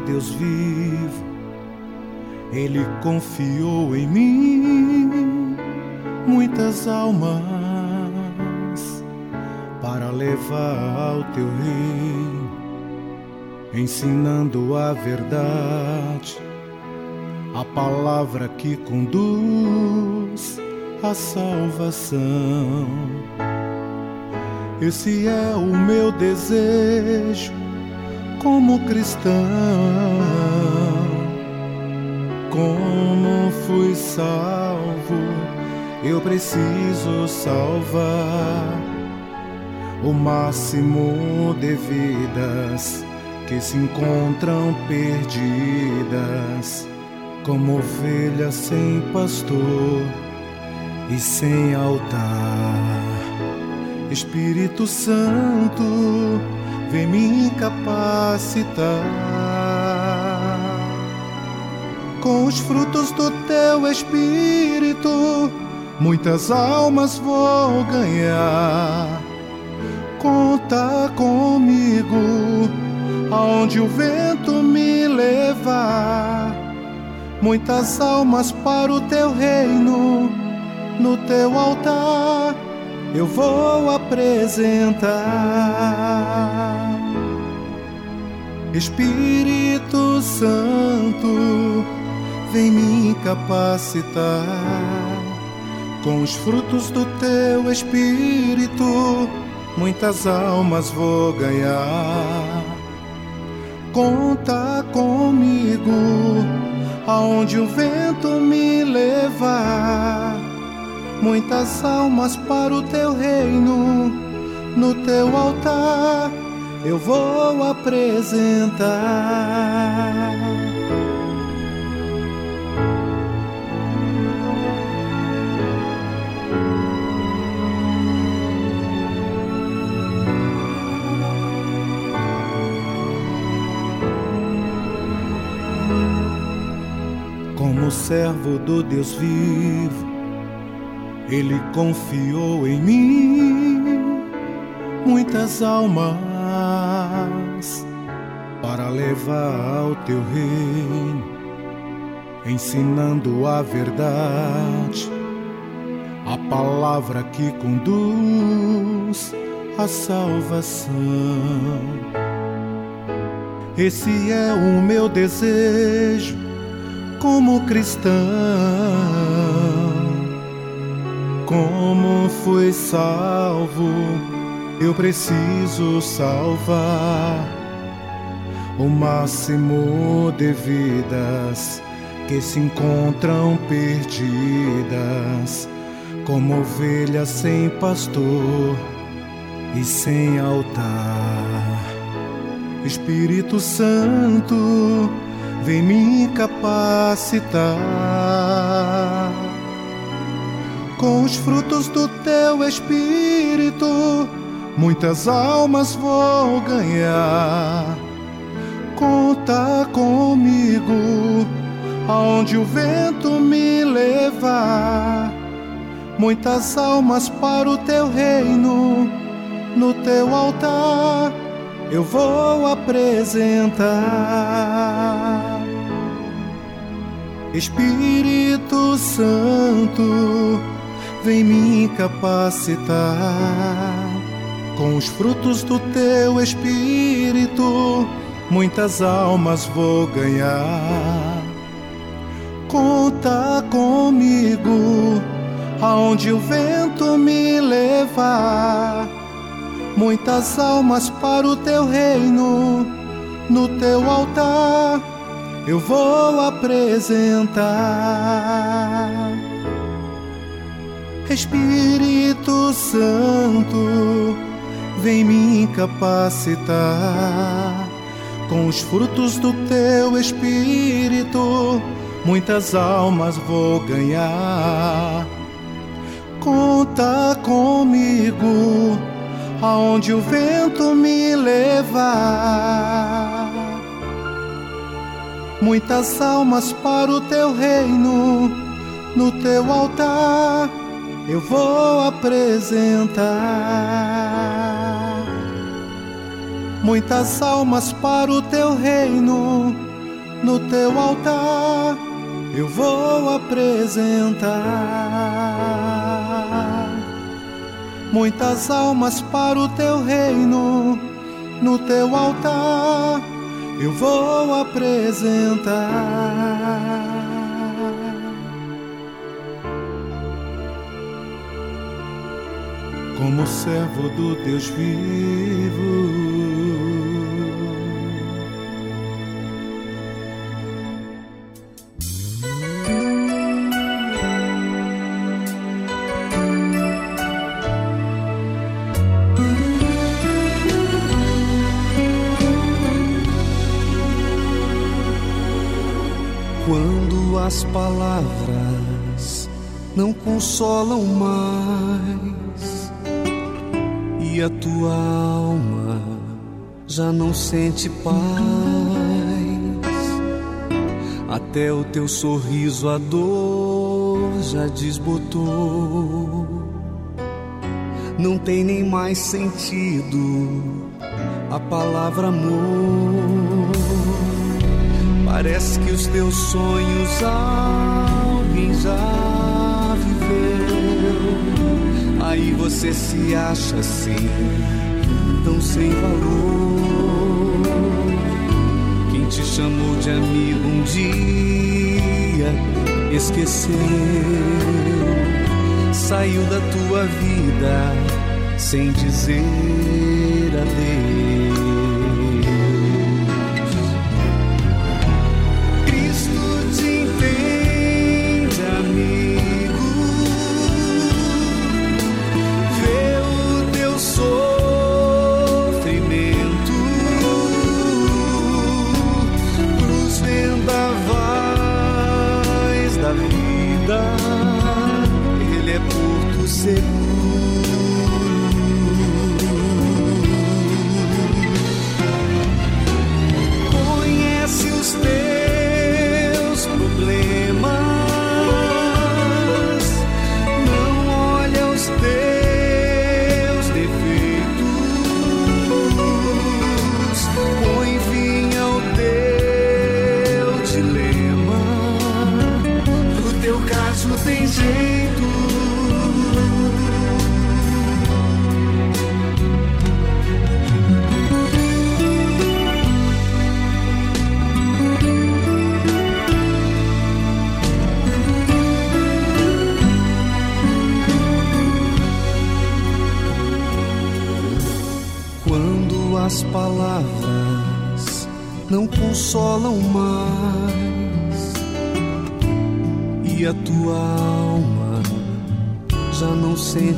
[0.06, 1.24] Deus vivo,
[2.52, 5.56] ele confiou em mim
[6.26, 7.40] muitas almas
[9.80, 12.50] para levar ao teu reino,
[13.74, 16.38] ensinando a verdade,
[17.54, 20.60] a palavra que conduz
[21.02, 22.20] à salvação.
[24.80, 27.59] Esse é o meu desejo
[28.40, 29.32] como cristão.
[32.50, 35.14] Como fui salvo,
[36.02, 38.74] eu preciso salvar
[40.02, 43.04] o máximo de vidas
[43.46, 46.88] que se encontram perdidas,
[47.44, 50.02] como ovelhas sem pastor
[51.10, 53.02] e sem altar.
[54.10, 55.84] Espírito Santo,
[56.90, 59.04] vem me capacitar
[62.20, 65.50] com os frutos do teu Espírito.
[66.00, 69.22] Muitas almas vou ganhar.
[70.18, 72.68] Conta comigo,
[73.30, 76.54] aonde o vento me levar.
[77.40, 80.30] Muitas almas para o teu reino,
[80.98, 82.54] no teu altar
[83.14, 85.10] eu vou apresentar.
[88.72, 91.84] Espírito Santo,
[92.52, 94.46] vem me capacitar
[96.04, 99.28] com os frutos do teu Espírito.
[99.76, 102.64] Muitas almas vou ganhar.
[103.92, 105.90] Conta comigo,
[107.08, 110.38] aonde o vento me levar
[111.20, 114.12] muitas almas para o teu reino,
[114.76, 116.30] no teu altar
[116.84, 118.88] eu vou apresentar.
[137.56, 140.10] Como servo do Deus vivo
[141.28, 144.24] ele confiou em mim
[145.06, 146.29] muitas almas
[148.62, 151.24] para levar ao teu reino,
[152.46, 155.10] ensinando a verdade,
[156.26, 159.34] a palavra que conduz
[159.78, 160.92] à salvação.
[163.76, 166.36] Esse é o meu desejo
[167.18, 168.10] como cristão
[171.50, 173.90] como fui salvo,
[174.80, 177.59] eu preciso salvar
[178.80, 181.82] o máximo de vidas
[182.26, 184.08] que se encontram perdidas,
[186.24, 188.74] como ovelhas sem pastor
[189.74, 191.78] e sem altar.
[192.82, 195.10] Espírito Santo,
[195.62, 197.60] vem me capacitar
[200.96, 204.26] com os frutos do teu espírito,
[204.78, 208.09] muitas almas vou ganhar.
[209.00, 211.46] Conta comigo,
[212.06, 215.32] aonde o vento me levar.
[216.18, 219.10] Muitas almas para o teu reino,
[219.74, 221.32] no teu altar
[221.90, 223.80] eu vou apresentar.
[227.52, 230.60] Espírito Santo,
[231.24, 232.86] vem me capacitar
[234.76, 238.06] com os frutos do teu espírito.
[238.50, 241.42] Muitas almas vou ganhar.
[242.68, 245.22] Conta comigo,
[245.80, 249.08] aonde o vento me levar.
[249.96, 252.86] Muitas almas para o teu reino,
[253.48, 255.00] no teu altar
[255.66, 257.60] eu vou apresentar.
[261.28, 264.36] Espírito Santo,
[265.00, 266.70] vem me capacitar
[268.50, 271.80] com os frutos do teu Espírito.
[272.24, 275.26] Muitas almas vou ganhar.
[276.40, 278.98] Conta comigo,
[279.62, 282.10] aonde o vento me levar.
[285.62, 288.50] Muitas almas para o teu reino,
[289.14, 290.68] no teu altar
[291.30, 293.20] eu vou apresentar
[296.82, 299.74] muitas almas para o teu reino,
[300.42, 301.96] no teu altar
[302.54, 304.50] eu vou apresentar.
[308.12, 310.98] Muitas almas para o teu reino,
[311.62, 313.20] no teu altar
[313.80, 315.90] eu vou apresentar.
[323.16, 326.69] Como servo do Deus vivo.
[347.50, 349.50] As palavras
[349.96, 352.92] não consolam mais
[354.20, 356.00] e a tua alma
[356.86, 358.14] já não sente paz,
[361.28, 366.46] até o teu sorriso a dor já desbotou.
[368.16, 370.88] Não tem nem mais sentido
[371.50, 373.19] a palavra amor.
[375.42, 381.38] Parece que os teus sonhos alguém já viveu.
[382.22, 384.28] Aí você se acha assim,
[385.42, 387.62] tão sem valor.
[389.10, 392.52] Quem te chamou de amigo um dia
[393.10, 393.72] esqueceu.
[395.94, 397.94] Saiu da tua vida
[398.58, 399.42] sem dizer
[400.52, 401.29] adeus.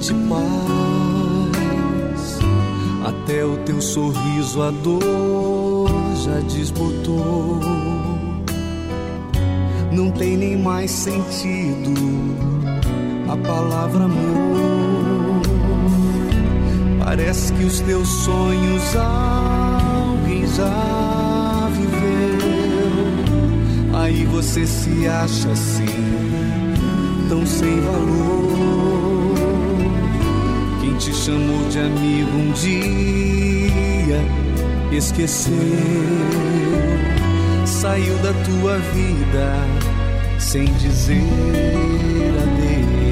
[0.02, 1.52] Sente paz,
[3.06, 5.88] até o teu sorriso a dor
[6.24, 7.60] já desbotou.
[9.92, 11.94] Não tem nem mais sentido
[13.28, 15.42] a palavra amor.
[17.04, 22.38] Parece que os teus sonhos alguém já viveu.
[24.00, 25.86] Aí você se acha assim,
[27.28, 29.11] tão sem valor.
[31.02, 34.20] Te chamou de amigo um dia
[34.96, 35.52] esqueceu.
[37.66, 39.56] Saiu da tua vida
[40.38, 41.18] sem dizer
[42.40, 43.11] adeus.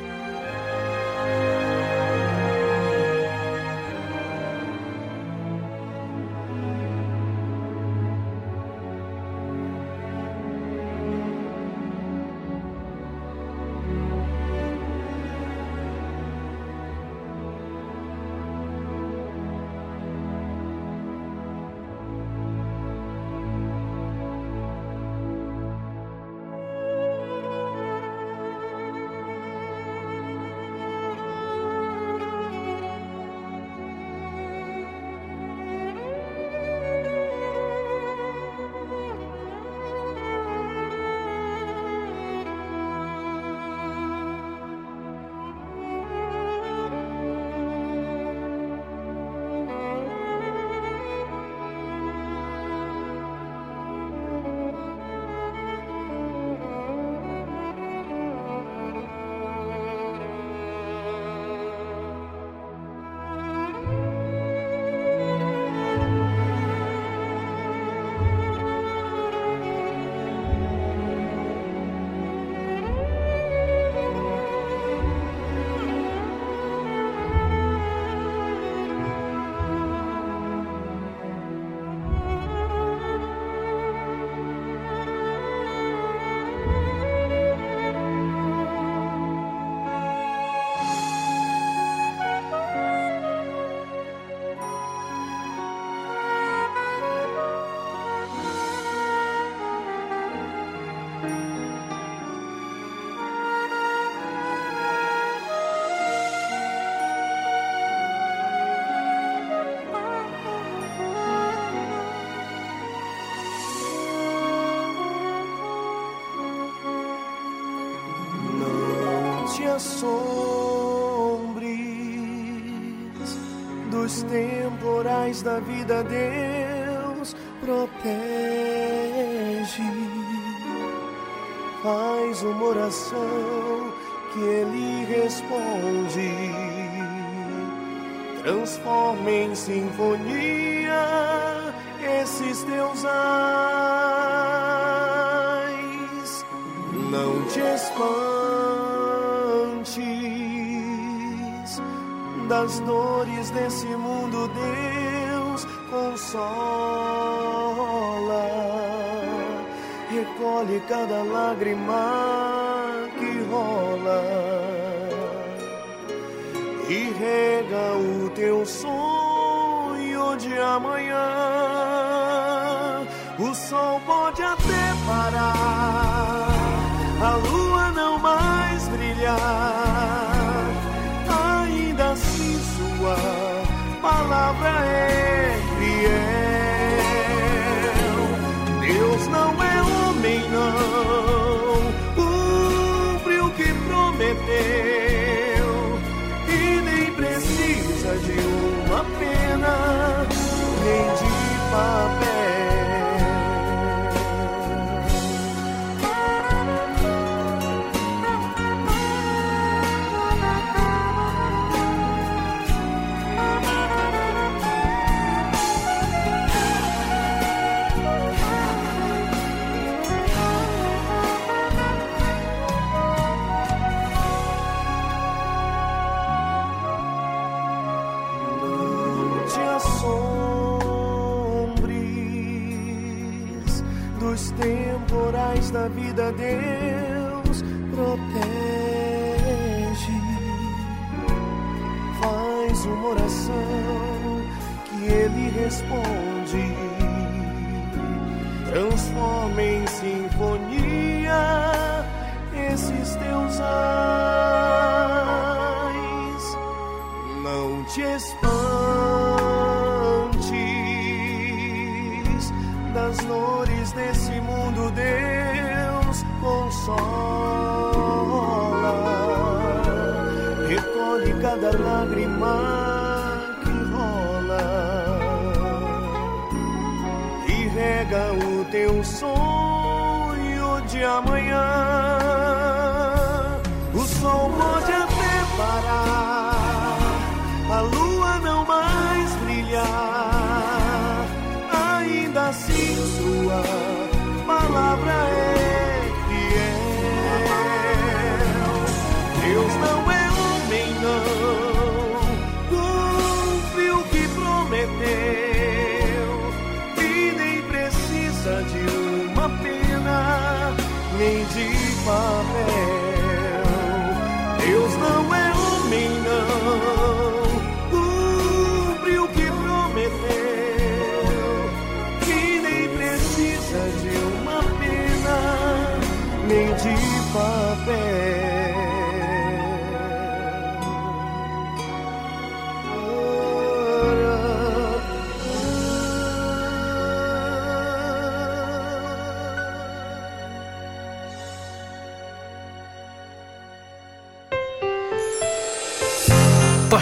[120.01, 121.69] Assombres
[123.91, 128.01] dos temporais da vida, Deus protege.
[131.83, 133.93] Faz uma oração
[134.33, 136.31] que Ele responde.
[138.43, 141.05] Transforma em sinfonia
[142.21, 143.30] esses teus ais.
[152.71, 156.41] Das dores desse mundo, Deus consola.
[160.09, 164.23] Recolhe cada lágrima que rola
[166.87, 171.17] e rega o teu sonho de amanhã.
[173.39, 175.60] O sol pode até parar,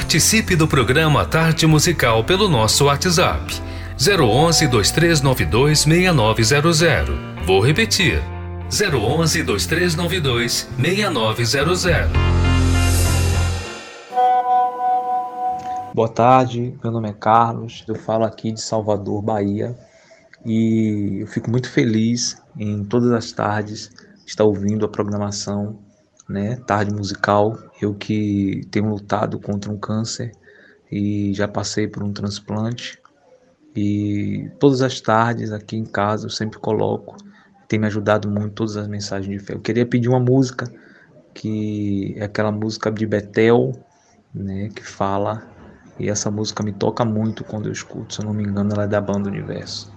[0.09, 3.61] Participe do programa Tarde Musical pelo nosso WhatsApp
[3.95, 7.15] 011 2392 6900.
[7.45, 8.19] Vou repetir
[8.71, 12.09] 011 2392 6900.
[15.93, 19.77] Boa tarde, meu nome é Carlos, eu falo aqui de Salvador, Bahia,
[20.43, 23.91] e eu fico muito feliz em todas as tardes
[24.25, 25.77] estar ouvindo a programação,
[26.29, 27.57] né, tarde musical.
[27.81, 30.31] Eu que tenho lutado contra um câncer
[30.91, 32.99] e já passei por um transplante
[33.75, 37.15] e todas as tardes aqui em casa eu sempre coloco,
[37.67, 39.53] tem me ajudado muito todas as mensagens de fé.
[39.53, 40.71] Eu queria pedir uma música
[41.33, 43.71] que é aquela música de Betel,
[44.33, 45.47] né, que fala
[45.99, 48.83] e essa música me toca muito quando eu escuto, se eu não me engano, ela
[48.83, 49.93] é da banda Universo.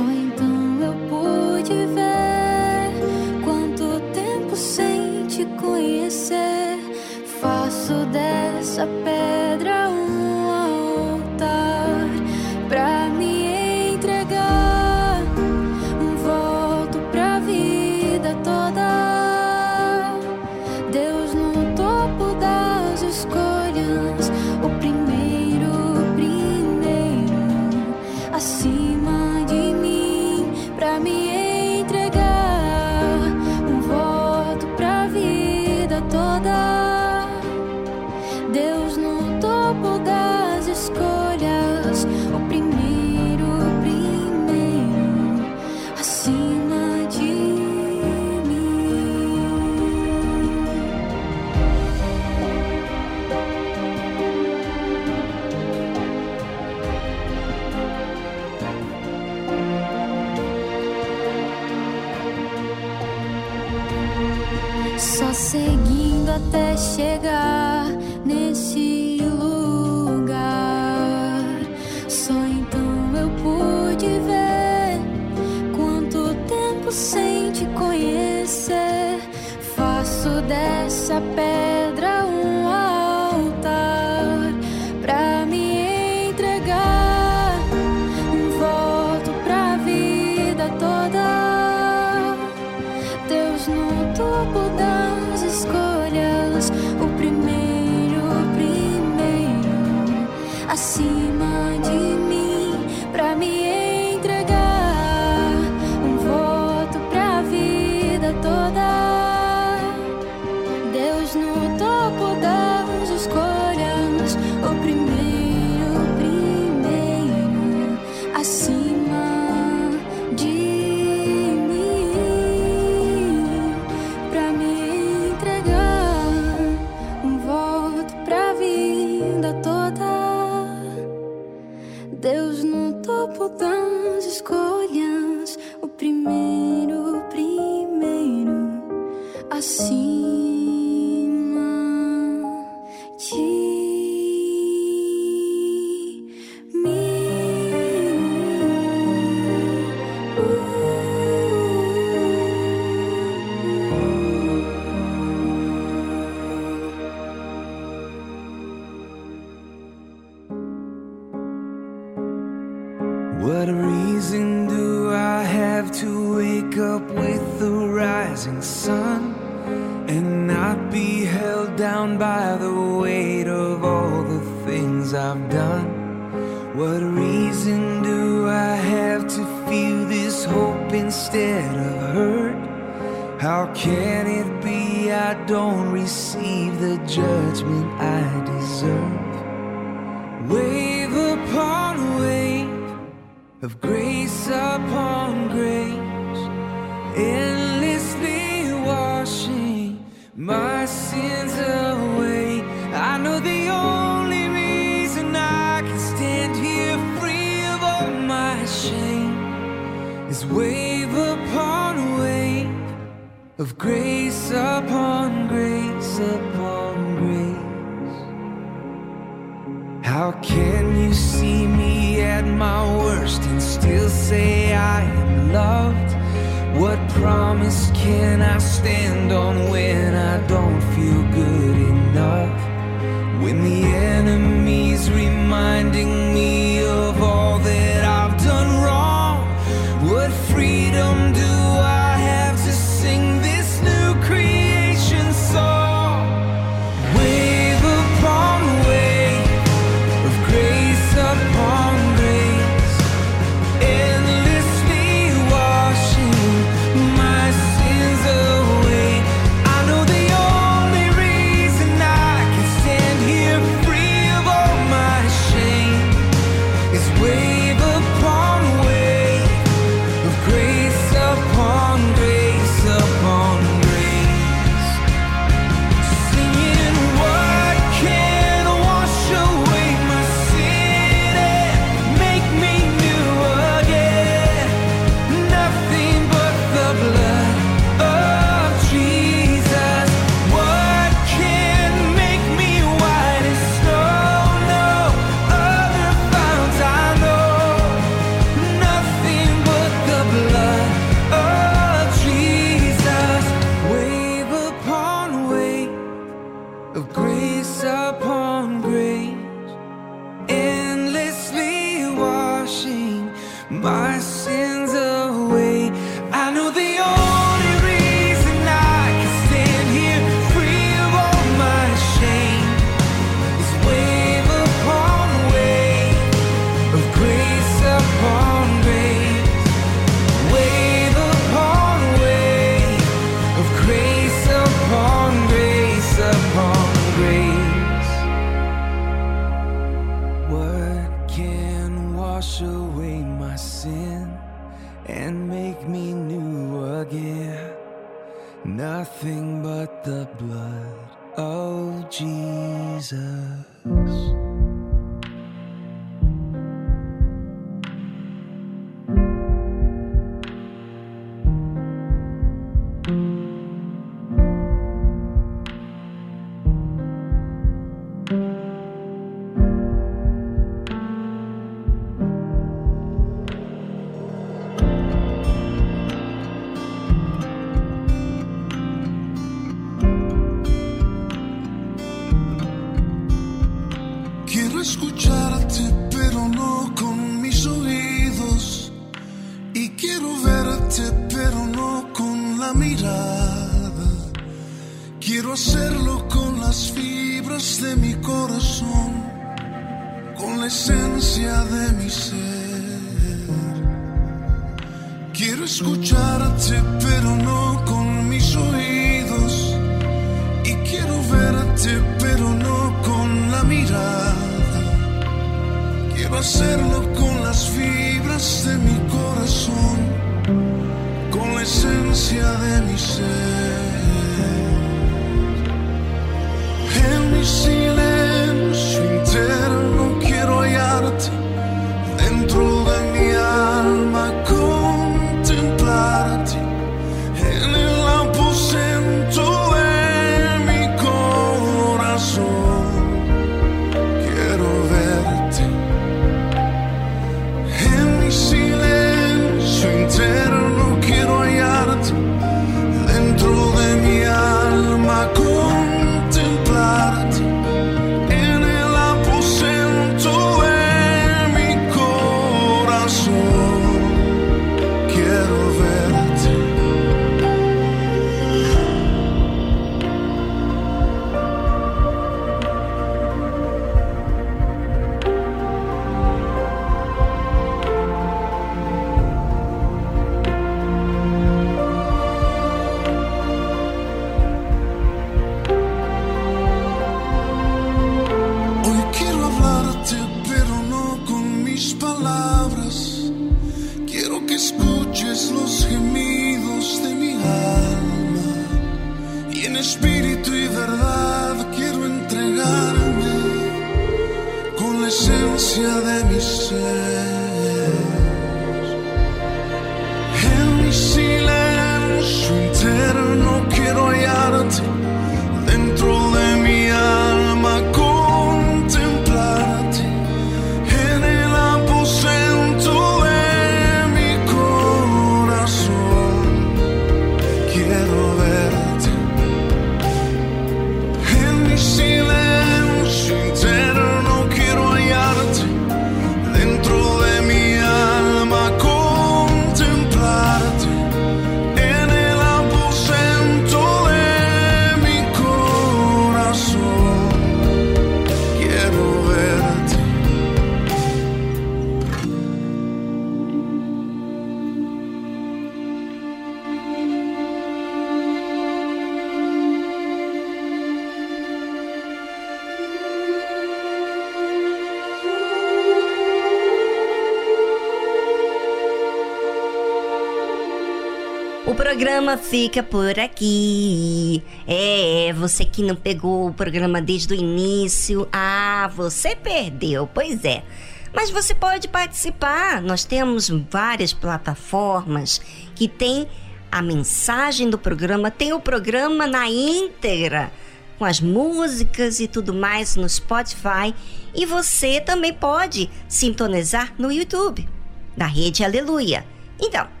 [572.21, 574.43] Programa fica por aqui.
[574.67, 580.63] É, você que não pegou o programa desde o início, ah, você perdeu, pois é.
[581.11, 582.79] Mas você pode participar.
[582.79, 585.41] Nós temos várias plataformas
[585.73, 586.27] que tem
[586.71, 590.51] a mensagem do programa, tem o programa na íntegra,
[590.99, 593.95] com as músicas e tudo mais no Spotify.
[594.35, 597.67] E você também pode sintonizar no YouTube,
[598.15, 599.25] da Rede Aleluia.
[599.59, 600.00] Então,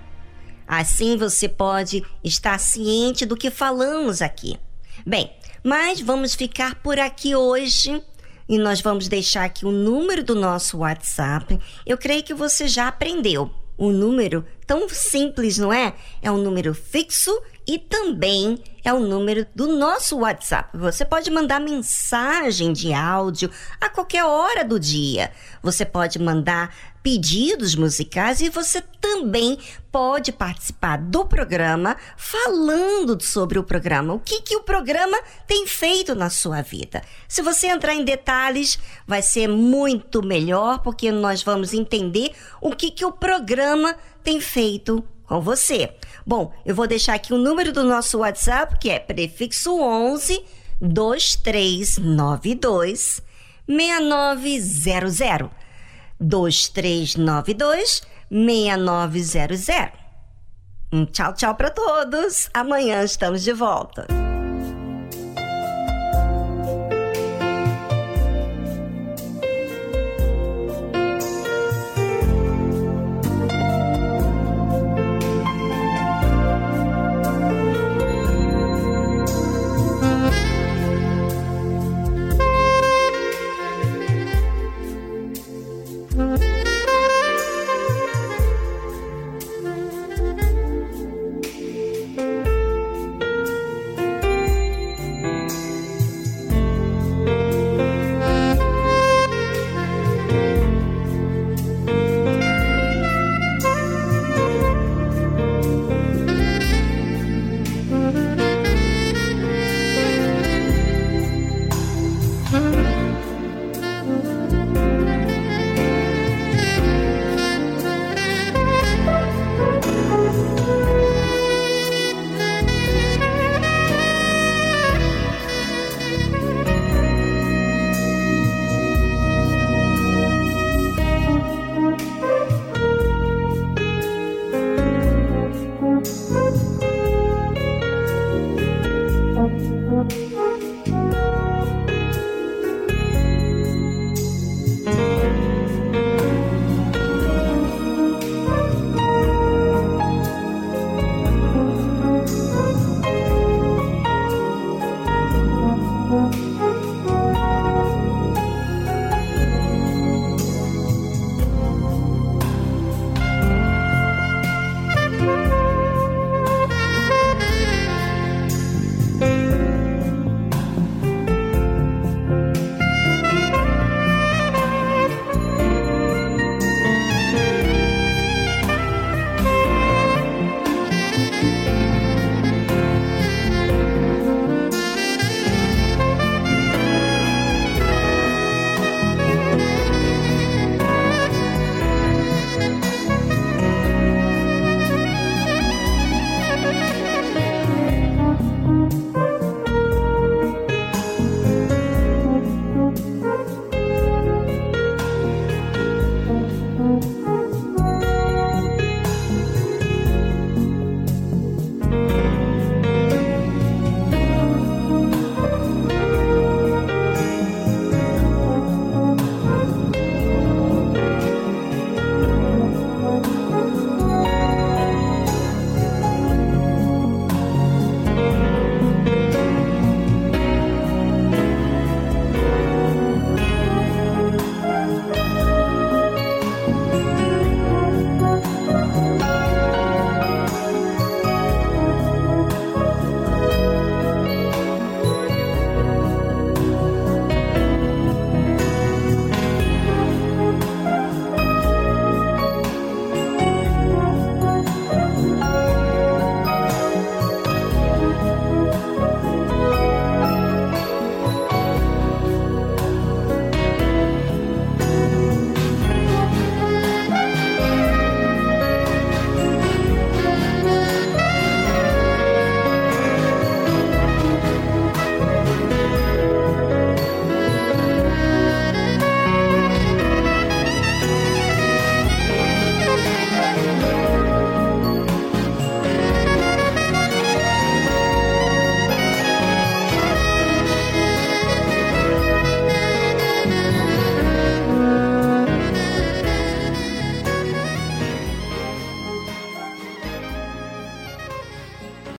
[0.71, 4.57] Assim você pode estar ciente do que falamos aqui.
[5.05, 5.29] Bem,
[5.61, 8.01] mas vamos ficar por aqui hoje
[8.47, 11.59] e nós vamos deixar aqui o número do nosso WhatsApp.
[11.85, 13.51] Eu creio que você já aprendeu.
[13.77, 15.93] O número tão simples, não é?
[16.21, 17.37] É um número fixo
[17.71, 20.77] e também é o número do nosso WhatsApp.
[20.77, 23.49] Você pode mandar mensagem de áudio
[23.79, 25.31] a qualquer hora do dia.
[25.63, 29.57] Você pode mandar pedidos musicais e você também
[29.89, 34.15] pode participar do programa falando sobre o programa.
[34.15, 35.17] O que, que o programa
[35.47, 37.01] tem feito na sua vida?
[37.25, 38.77] Se você entrar em detalhes,
[39.07, 45.01] vai ser muito melhor, porque nós vamos entender o que, que o programa tem feito
[45.31, 45.95] com você.
[46.27, 50.43] Bom, eu vou deixar aqui o número do nosso WhatsApp, que é prefixo 11
[50.81, 53.21] 2392
[53.65, 55.49] 6900.
[56.19, 59.69] 2392 6900.
[60.91, 62.49] Um tchau, tchau para todos.
[62.53, 64.05] Amanhã estamos de volta.